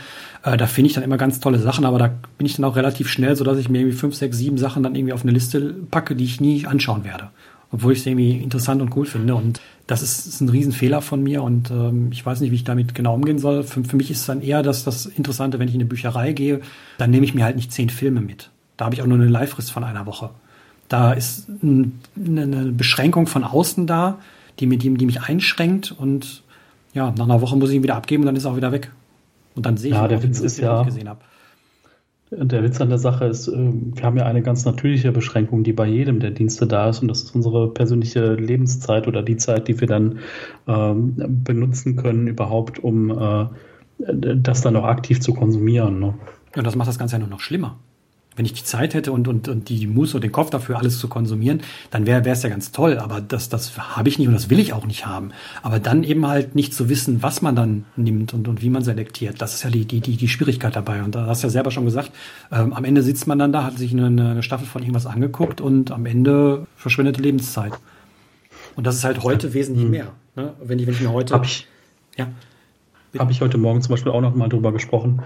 [0.43, 2.75] äh, da finde ich dann immer ganz tolle Sachen, aber da bin ich dann auch
[2.75, 5.31] relativ schnell, so dass ich mir irgendwie fünf, sechs, sieben Sachen dann irgendwie auf eine
[5.31, 7.29] Liste packe, die ich nie anschauen werde.
[7.71, 9.35] Obwohl ich es irgendwie interessant und cool finde.
[9.35, 12.63] Und das ist, ist ein Riesenfehler von mir und ähm, ich weiß nicht, wie ich
[12.63, 13.63] damit genau umgehen soll.
[13.63, 16.33] Für, für mich ist es dann eher das, das Interessante, wenn ich in eine Bücherei
[16.33, 16.61] gehe,
[16.97, 18.49] dann nehme ich mir halt nicht zehn Filme mit.
[18.77, 20.31] Da habe ich auch nur eine Leihfrist von einer Woche.
[20.89, 24.17] Da ist ein, eine Beschränkung von außen da,
[24.59, 26.43] die, die, die mich einschränkt und
[26.93, 28.73] ja, nach einer Woche muss ich ihn wieder abgeben und dann ist er auch wieder
[28.73, 28.91] weg.
[29.55, 31.21] Und dann sehe ja, ich, der Witz ist ja, gesehen habe.
[32.31, 35.73] Der Witz an der Sache ist, ähm, wir haben ja eine ganz natürliche Beschränkung, die
[35.73, 39.67] bei jedem der Dienste da ist, und das ist unsere persönliche Lebenszeit oder die Zeit,
[39.67, 40.19] die wir dann
[40.65, 43.47] ähm, benutzen können, überhaupt, um äh,
[43.97, 45.99] das dann auch aktiv zu konsumieren.
[45.99, 46.13] Ne?
[46.55, 47.77] Und das macht das Ganze ja nur noch schlimmer.
[48.36, 50.99] Wenn ich die Zeit hätte und, und, und die Muße und den Kopf dafür, alles
[50.99, 52.97] zu konsumieren, dann wäre es ja ganz toll.
[52.97, 55.32] Aber das, das habe ich nicht und das will ich auch nicht haben.
[55.61, 58.84] Aber dann eben halt nicht zu wissen, was man dann nimmt und, und wie man
[58.84, 61.03] selektiert, das ist ja die, die, die, die Schwierigkeit dabei.
[61.03, 62.11] Und da hast du ja selber schon gesagt,
[62.51, 65.59] ähm, am Ende sitzt man dann da, hat sich eine, eine Staffel von irgendwas angeguckt
[65.59, 67.73] und am Ende verschwindet die Lebenszeit.
[68.75, 69.91] Und das ist halt heute wesentlich hm.
[69.91, 70.11] mehr.
[70.36, 70.53] Ne?
[70.63, 71.34] Wenn, ich, wenn ich mir heute.
[71.34, 71.67] Hab ich,
[72.17, 72.27] ja.
[73.18, 75.22] Habe ich heute Morgen zum Beispiel auch noch mal drüber gesprochen.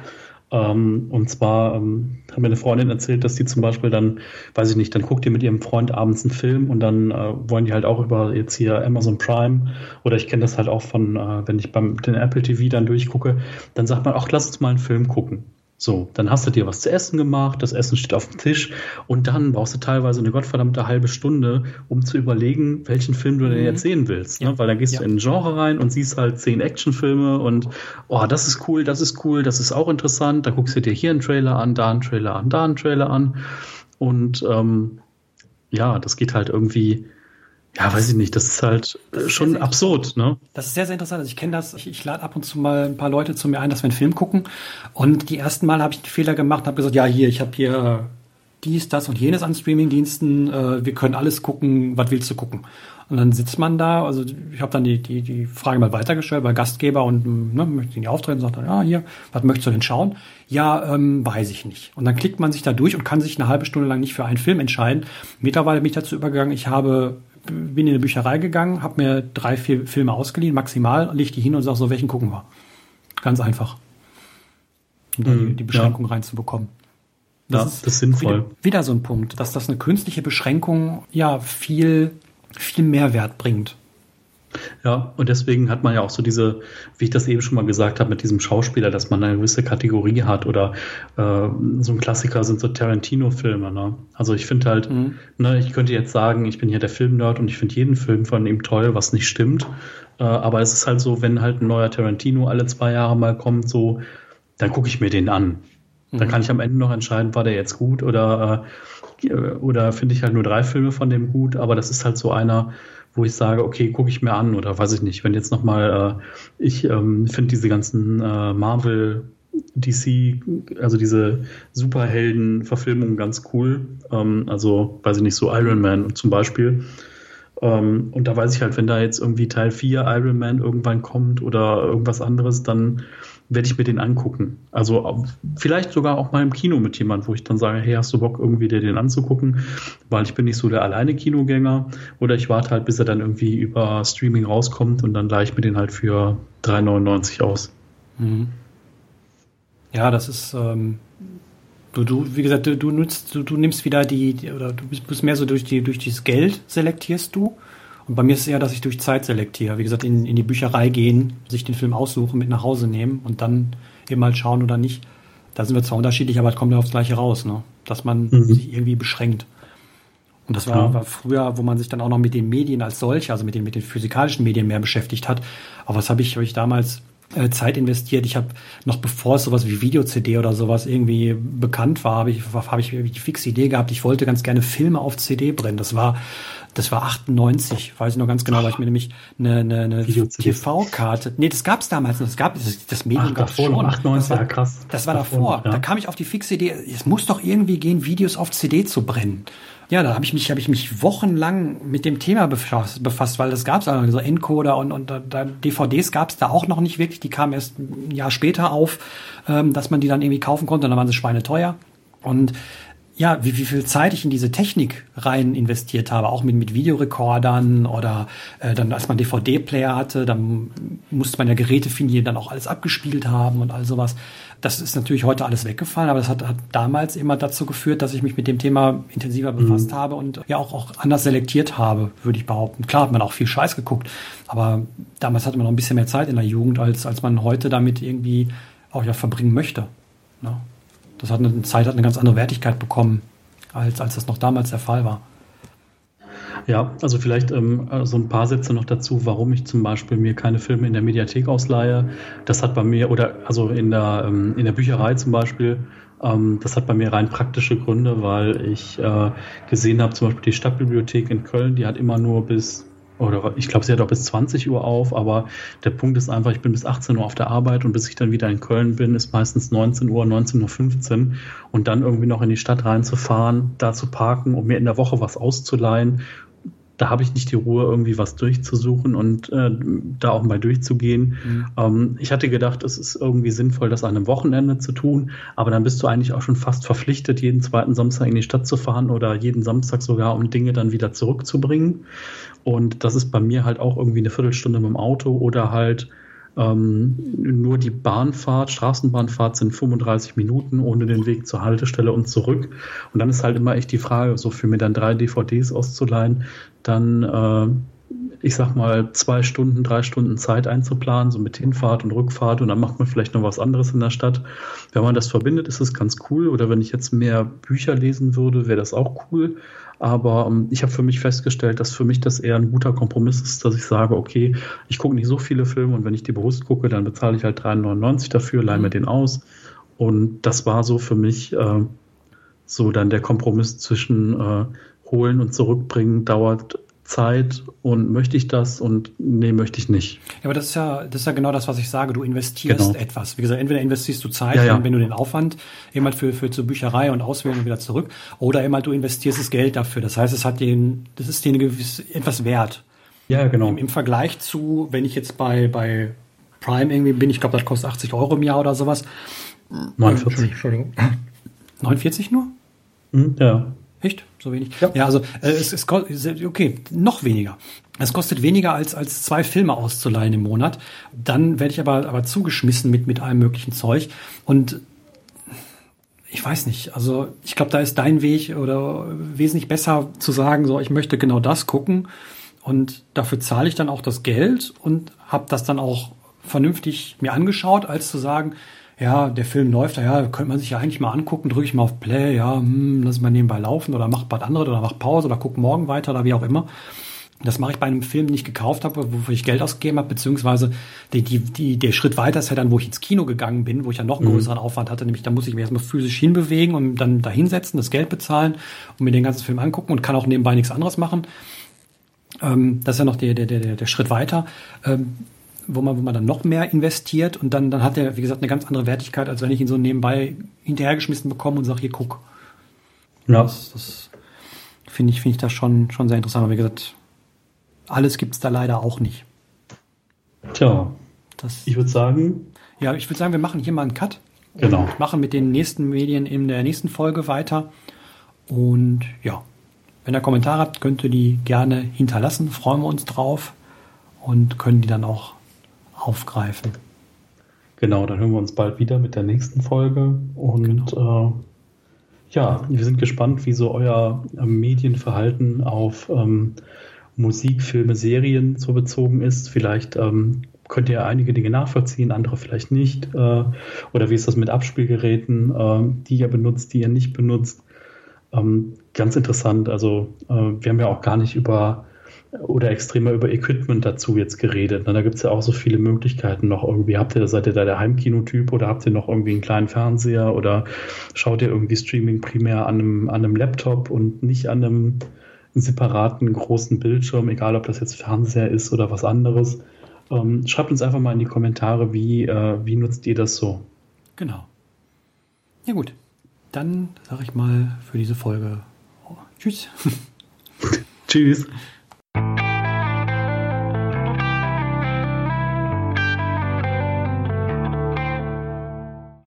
[0.52, 4.20] Ähm, und zwar ähm, hat mir eine Freundin erzählt, dass die zum Beispiel dann,
[4.54, 7.34] weiß ich nicht, dann guckt die mit ihrem Freund abends einen Film und dann äh,
[7.50, 9.74] wollen die halt auch über jetzt hier Amazon Prime
[10.04, 12.86] oder ich kenne das halt auch von, äh, wenn ich beim den Apple TV dann
[12.86, 13.38] durchgucke,
[13.74, 15.46] dann sagt man, auch lass uns mal einen Film gucken.
[15.78, 18.72] So, dann hast du dir was zu essen gemacht, das Essen steht auf dem Tisch
[19.08, 23.50] und dann brauchst du teilweise eine gottverdammte halbe Stunde, um zu überlegen, welchen Film du
[23.50, 23.66] denn mhm.
[23.66, 24.40] jetzt sehen willst.
[24.40, 24.48] Ne?
[24.48, 24.58] Ja.
[24.58, 25.00] Weil dann gehst ja.
[25.00, 27.68] du in ein Genre rein und siehst halt zehn Actionfilme und
[28.08, 30.46] oh, das ist cool, das ist cool, das ist auch interessant.
[30.46, 33.10] Da guckst du dir hier einen Trailer an, da einen Trailer an, da einen Trailer
[33.10, 33.36] an.
[34.00, 35.00] Und ähm,
[35.72, 37.06] ja, das geht halt irgendwie
[37.78, 40.38] ja, weiß ich nicht, das ist halt das ist schon absurd, ne?
[40.54, 41.20] Das ist sehr, sehr interessant.
[41.20, 43.48] Also ich kenne das, ich, ich lade ab und zu mal ein paar Leute zu
[43.50, 44.44] mir ein, dass wir einen Film gucken.
[44.94, 47.42] Und die ersten Mal habe ich einen Fehler gemacht und habe gesagt, ja, hier, ich
[47.42, 48.08] habe hier
[48.64, 52.62] dies, das und jenes an Streamingdiensten, äh, wir können alles gucken, was willst du gucken?
[53.08, 56.44] Und dann sitzt man da, also ich habe dann die, die, die Frage mal weitergestellt
[56.44, 59.72] bei Gastgeber und ne, möchte ihn auftreten und sagt dann, ja, hier, was möchtest du
[59.72, 60.16] denn schauen?
[60.48, 61.92] Ja, ähm, weiß ich nicht.
[61.96, 64.16] Und dann klickt man sich da durch und kann sich eine halbe Stunde lang nicht
[64.16, 65.06] für einen Film entscheiden.
[65.40, 69.58] Mittlerweile bin ich dazu übergegangen, ich habe bin in eine Bücherei gegangen, habe mir drei,
[69.58, 72.46] vier Filme ausgeliehen, maximal, leg die hin und sage so, welchen gucken wir.
[73.22, 73.78] Ganz einfach.
[75.18, 76.12] Um da die, die Beschränkung ja.
[76.12, 76.68] reinzubekommen.
[77.48, 78.38] Das, ja, ist, das ist sinnvoll.
[78.38, 82.12] Wieder, wieder, so ein Punkt, dass das eine künstliche Beschränkung ja viel,
[82.52, 83.76] viel Mehrwert bringt.
[84.84, 86.62] Ja, und deswegen hat man ja auch so diese,
[86.98, 89.64] wie ich das eben schon mal gesagt habe, mit diesem Schauspieler, dass man eine gewisse
[89.64, 90.74] Kategorie hat oder
[91.18, 91.50] äh,
[91.82, 93.72] so ein Klassiker sind so Tarantino-Filme.
[93.72, 93.96] Ne?
[94.14, 95.16] Also ich finde halt, mhm.
[95.38, 98.26] ne, ich könnte jetzt sagen, ich bin hier der Filmnerd und ich finde jeden Film
[98.26, 99.68] von ihm toll, was nicht stimmt.
[100.20, 103.38] Äh, aber es ist halt so, wenn halt ein neuer Tarantino alle zwei Jahre mal
[103.38, 104.02] kommt, so,
[104.58, 105.60] dann gucke ich mir den an.
[106.12, 106.18] Mhm.
[106.18, 108.66] Dann kann ich am Ende noch entscheiden, war der jetzt gut oder,
[109.24, 112.18] äh, oder finde ich halt nur drei Filme von dem gut, aber das ist halt
[112.18, 112.74] so einer,
[113.16, 116.20] wo ich sage, okay, gucke ich mir an oder weiß ich nicht, wenn jetzt nochmal,
[116.20, 119.24] äh, ich ähm, finde diese ganzen äh, Marvel,
[119.76, 120.42] DC,
[120.82, 123.86] also diese Superhelden-Verfilmungen ganz cool.
[124.12, 126.84] Ähm, also, weiß ich nicht, so Iron Man zum Beispiel.
[127.62, 131.02] Ähm, und da weiß ich halt, wenn da jetzt irgendwie Teil 4 Iron Man irgendwann
[131.02, 133.04] kommt oder irgendwas anderes, dann
[133.50, 134.58] werde ich mir den angucken.
[134.72, 135.26] Also
[135.56, 138.18] vielleicht sogar auch mal im Kino mit jemand, wo ich dann sage, hey, hast du
[138.18, 139.60] Bock, irgendwie dir den anzugucken?
[140.10, 141.88] Weil ich bin nicht so der alleine Kinogänger.
[142.20, 145.56] Oder ich warte halt, bis er dann irgendwie über Streaming rauskommt und dann leihe ich
[145.56, 147.72] mir den halt für 3,99 aus.
[148.18, 148.48] Mhm.
[149.94, 151.00] Ja, das ist, ähm,
[151.94, 154.86] du, du, wie gesagt, du, du nutzt, du, du nimmst wieder die, die, oder du
[154.88, 157.56] bist, bist mehr so durch die, durch dieses Geld selektierst du
[158.08, 159.78] und bei mir ist es eher, dass ich durch Zeit selektiere.
[159.78, 163.22] Wie gesagt, in, in die Bücherei gehen, sich den Film aussuchen, mit nach Hause nehmen
[163.24, 163.76] und dann
[164.10, 165.04] eben halt schauen oder nicht.
[165.56, 167.64] Da sind wir zwar unterschiedlich, aber es kommt ja aufs Gleiche raus, ne?
[167.86, 168.44] dass man mhm.
[168.44, 169.48] sich irgendwie beschränkt.
[170.48, 173.00] Und das war, war, früher, wo man sich dann auch noch mit den Medien als
[173.00, 175.42] solche, also mit den, mit den physikalischen Medien mehr beschäftigt hat.
[175.88, 177.02] Aber was habe ich, hab ich damals
[177.52, 178.26] Zeit investiert.
[178.26, 178.48] Ich habe
[178.86, 182.92] noch bevor es sowas wie Video-CD oder sowas irgendwie bekannt war, habe ich, hab ich
[182.92, 185.78] die fixe Idee gehabt, ich wollte ganz gerne Filme auf CD brennen.
[185.78, 186.16] Das war
[186.76, 189.10] das war 98, weiß ich noch ganz genau, weil ich mir nämlich
[189.40, 191.34] eine, eine, eine TV-Karte.
[191.38, 192.28] Nee, das gab es damals noch.
[192.28, 193.74] Das gab das, das Medium gab es schon.
[193.74, 194.80] 98, das war, ja, krass.
[194.90, 195.62] Das war davor.
[195.64, 195.72] Ja.
[195.72, 198.84] Da kam ich auf die fixe Idee, es muss doch irgendwie gehen, Videos auf CD
[198.84, 199.46] zu brennen.
[199.90, 203.52] Ja, da habe ich mich, habe ich mich wochenlang mit dem Thema befasst, befasst weil
[203.52, 206.82] das gab es also so Encoder und, und da, DVDs gab es da auch noch
[206.82, 207.20] nicht wirklich.
[207.20, 208.98] Die kamen erst ein Jahr später auf,
[209.48, 210.86] ähm, dass man die dann irgendwie kaufen konnte.
[210.86, 211.76] Und dann waren sie schweineteuer.
[212.24, 212.54] Und
[213.18, 216.74] ja, wie, wie viel Zeit ich in diese Technik rein investiert habe, auch mit, mit
[216.74, 218.28] Videorekordern oder
[218.60, 220.72] äh, dann, als man DVD-Player hatte, dann
[221.12, 224.16] musste man ja Geräte finden, die dann auch alles abgespielt haben und all sowas.
[224.62, 228.14] Das ist natürlich heute alles weggefallen, aber das hat, hat damals immer dazu geführt, dass
[228.14, 229.58] ich mich mit dem Thema intensiver mhm.
[229.58, 229.96] befasst mhm.
[229.96, 232.88] habe und ja auch, auch anders selektiert habe, würde ich behaupten.
[232.88, 234.10] Klar hat man auch viel Scheiß geguckt,
[234.48, 234.82] aber
[235.20, 237.70] damals hatte man noch ein bisschen mehr Zeit in der Jugend, als, als man heute
[237.70, 238.48] damit irgendwie
[238.92, 239.86] auch ja verbringen möchte.
[240.42, 240.58] Ne?
[241.18, 243.22] Das hat eine Zeit hat eine ganz andere Wertigkeit bekommen,
[243.74, 245.22] als, als das noch damals der Fall war.
[246.68, 250.34] Ja, also vielleicht ähm, so ein paar Sätze noch dazu, warum ich zum Beispiel mir
[250.34, 252.10] keine Filme in der Mediathek ausleihe.
[252.46, 255.78] Das hat bei mir, oder also in der, ähm, in der Bücherei zum Beispiel,
[256.24, 259.32] ähm, das hat bei mir rein praktische Gründe, weil ich äh,
[259.70, 263.70] gesehen habe, zum Beispiel die Stadtbibliothek in Köln, die hat immer nur bis oder ich
[263.70, 265.48] glaube, sie hat auch bis 20 Uhr auf, aber
[265.86, 268.16] der Punkt ist einfach, ich bin bis 18 Uhr auf der Arbeit und bis ich
[268.16, 271.34] dann wieder in Köln bin, ist meistens 19 Uhr, 19.15 Uhr
[271.72, 274.98] und dann irgendwie noch in die Stadt reinzufahren, da zu parken, um mir in der
[274.98, 276.24] Woche was auszuleihen
[276.98, 279.72] da habe ich nicht die Ruhe, irgendwie was durchzusuchen und äh,
[280.20, 281.38] da auch mal durchzugehen.
[281.46, 281.66] Mhm.
[281.78, 285.72] Ähm, ich hatte gedacht, es ist irgendwie sinnvoll, das an einem Wochenende zu tun, aber
[285.72, 288.78] dann bist du eigentlich auch schon fast verpflichtet, jeden zweiten Samstag in die Stadt zu
[288.78, 292.06] fahren oder jeden Samstag sogar, um Dinge dann wieder zurückzubringen.
[292.64, 296.10] Und das ist bei mir halt auch irgendwie eine Viertelstunde mit dem Auto oder halt
[296.58, 302.70] ähm, nur die Bahnfahrt, Straßenbahnfahrt sind 35 Minuten ohne den Weg zur Haltestelle und zurück.
[303.14, 306.46] Und dann ist halt immer echt die Frage, so für mir dann drei DVDs auszuleihen,
[306.88, 312.12] dann, äh, ich sag mal, zwei Stunden, drei Stunden Zeit einzuplanen, so mit Hinfahrt und
[312.12, 314.42] Rückfahrt und dann macht man vielleicht noch was anderes in der Stadt.
[314.94, 316.48] Wenn man das verbindet, ist es ganz cool.
[316.48, 319.58] Oder wenn ich jetzt mehr Bücher lesen würde, wäre das auch cool.
[319.98, 323.42] Aber ähm, ich habe für mich festgestellt, dass für mich das eher ein guter Kompromiss
[323.42, 324.56] ist, dass ich sage, okay,
[324.88, 327.44] ich gucke nicht so viele Filme und wenn ich die bewusst gucke, dann bezahle ich
[327.44, 329.42] halt 3,99 dafür, leihe mir den aus.
[329.98, 331.86] Und das war so für mich äh,
[332.66, 334.66] so dann der Kompromiss zwischen äh,
[335.12, 340.20] holen und zurückbringen dauert Zeit und möchte ich das und nee, möchte ich nicht.
[340.42, 342.14] Ja, aber das ist ja, das ist ja genau das, was ich sage.
[342.14, 343.00] Du investierst genau.
[343.00, 343.38] etwas.
[343.38, 344.84] Wie gesagt, entweder investierst du Zeit, ja, ja.
[344.84, 345.56] wenn du den Aufwand
[345.94, 348.92] eben halt für, für zur Bücherei und Auswählen und wieder zurück, oder eben halt du
[348.92, 350.02] investierst das Geld dafür.
[350.02, 352.84] Das heißt, es hat den, das ist dir gewiss, etwas wert.
[353.28, 353.70] Ja, genau.
[353.70, 356.12] Im, Im, Vergleich zu, wenn ich jetzt bei, bei
[356.60, 359.04] Prime irgendwie bin, ich glaube, das kostet 80 Euro im Jahr oder sowas.
[359.98, 360.52] 49.
[360.52, 360.94] Entschuldigung.
[361.82, 362.48] 49 nur?
[363.14, 363.68] Hm, ja.
[364.06, 364.24] Echt?
[364.38, 364.70] So wenig?
[364.80, 367.58] Ja, ja also äh, es, es okay, noch weniger.
[367.98, 370.78] Es kostet weniger als, als zwei Filme auszuleihen im Monat.
[371.12, 374.10] Dann werde ich aber, aber zugeschmissen mit, mit allem möglichen Zeug.
[374.46, 374.80] Und
[376.30, 380.68] ich weiß nicht, also ich glaube, da ist dein Weg oder wesentlich besser zu sagen,
[380.68, 382.08] so ich möchte genau das gucken
[382.62, 386.12] und dafür zahle ich dann auch das Geld und habe das dann auch
[386.44, 388.54] vernünftig mir angeschaut, als zu sagen,
[389.00, 391.84] ja, der Film läuft, ja, könnte man sich ja eigentlich mal angucken, drücke ich mal
[391.84, 395.28] auf Play, ja, hm, lass mal nebenbei laufen oder mach was anderes oder mach Pause
[395.28, 396.68] oder guck morgen weiter oder wie auch immer.
[397.44, 400.08] Das mache ich bei einem Film, den ich gekauft habe, wofür ich Geld ausgegeben habe,
[400.08, 400.72] beziehungsweise
[401.12, 403.84] die, die, die, der Schritt weiter ist ja dann, wo ich ins Kino gegangen bin,
[403.84, 404.34] wo ich ja noch einen mhm.
[404.36, 407.78] größeren Aufwand hatte, nämlich da muss ich mich erstmal physisch hinbewegen und dann da hinsetzen,
[407.78, 408.56] das Geld bezahlen
[408.98, 411.28] und mir den ganzen Film angucken und kann auch nebenbei nichts anderes machen.
[412.42, 414.46] Ähm, das ist ja noch der, der, der, der Schritt weiter.
[414.86, 415.16] Ähm,
[415.68, 418.42] wo man, wo man dann noch mehr investiert und dann, dann hat er, wie gesagt,
[418.42, 421.92] eine ganz andere Wertigkeit, als wenn ich ihn so nebenbei hinterhergeschmissen bekomme und sage, hier
[421.92, 422.20] guck.
[423.28, 423.44] Ja.
[423.44, 424.10] Das, das
[424.88, 426.44] finde ich, finde ich das schon, schon sehr interessant.
[426.44, 426.96] Aber wie gesagt,
[427.88, 429.26] alles gibt es da leider auch nicht.
[430.54, 430.92] Tja.
[431.38, 432.48] Das, ich würde sagen.
[432.80, 434.20] Ja, ich würde sagen, wir machen hier mal einen Cut.
[434.58, 434.84] Genau.
[434.84, 437.72] Und machen mit den nächsten Medien in der nächsten Folge weiter.
[438.48, 439.44] Und ja,
[440.06, 442.50] wenn ihr Kommentare habt, könnt ihr die gerne hinterlassen.
[442.50, 443.54] Freuen wir uns drauf
[444.22, 445.35] und können die dann auch
[445.98, 446.72] aufgreifen.
[447.78, 450.18] Genau, dann hören wir uns bald wieder mit der nächsten Folge.
[450.36, 451.30] Und genau.
[451.30, 456.56] äh, ja, wir sind gespannt, wie so euer äh, Medienverhalten auf ähm,
[457.18, 459.50] Musik, Filme, Serien so bezogen ist.
[459.50, 463.14] Vielleicht ähm, könnt ihr einige Dinge nachvollziehen, andere vielleicht nicht.
[463.14, 463.44] Äh,
[463.94, 467.64] oder wie ist das mit Abspielgeräten, äh, die ihr benutzt, die ihr nicht benutzt?
[468.32, 469.70] Ähm, ganz interessant.
[469.70, 471.86] Also äh, wir haben ja auch gar nicht über
[472.42, 474.88] oder extremer über Equipment dazu jetzt geredet.
[474.88, 476.98] Da gibt es ja auch so viele Möglichkeiten noch irgendwie.
[476.98, 480.34] Habt ihr, seid ihr da der Heimkinotyp oder habt ihr noch irgendwie einen kleinen Fernseher
[480.34, 480.66] oder
[481.14, 485.00] schaut ihr irgendwie Streaming primär an einem, an einem Laptop und nicht an einem
[485.54, 489.60] separaten großen Bildschirm, egal ob das jetzt Fernseher ist oder was anderes.
[490.12, 493.62] Ähm, schreibt uns einfach mal in die Kommentare, wie, äh, wie nutzt ihr das so?
[494.18, 494.46] Genau.
[495.66, 495.94] Ja gut,
[496.52, 498.60] dann sage ich mal für diese Folge
[499.10, 499.70] oh, Tschüss.
[501.08, 501.48] Tschüss.
[502.16, 502.55] Thank you.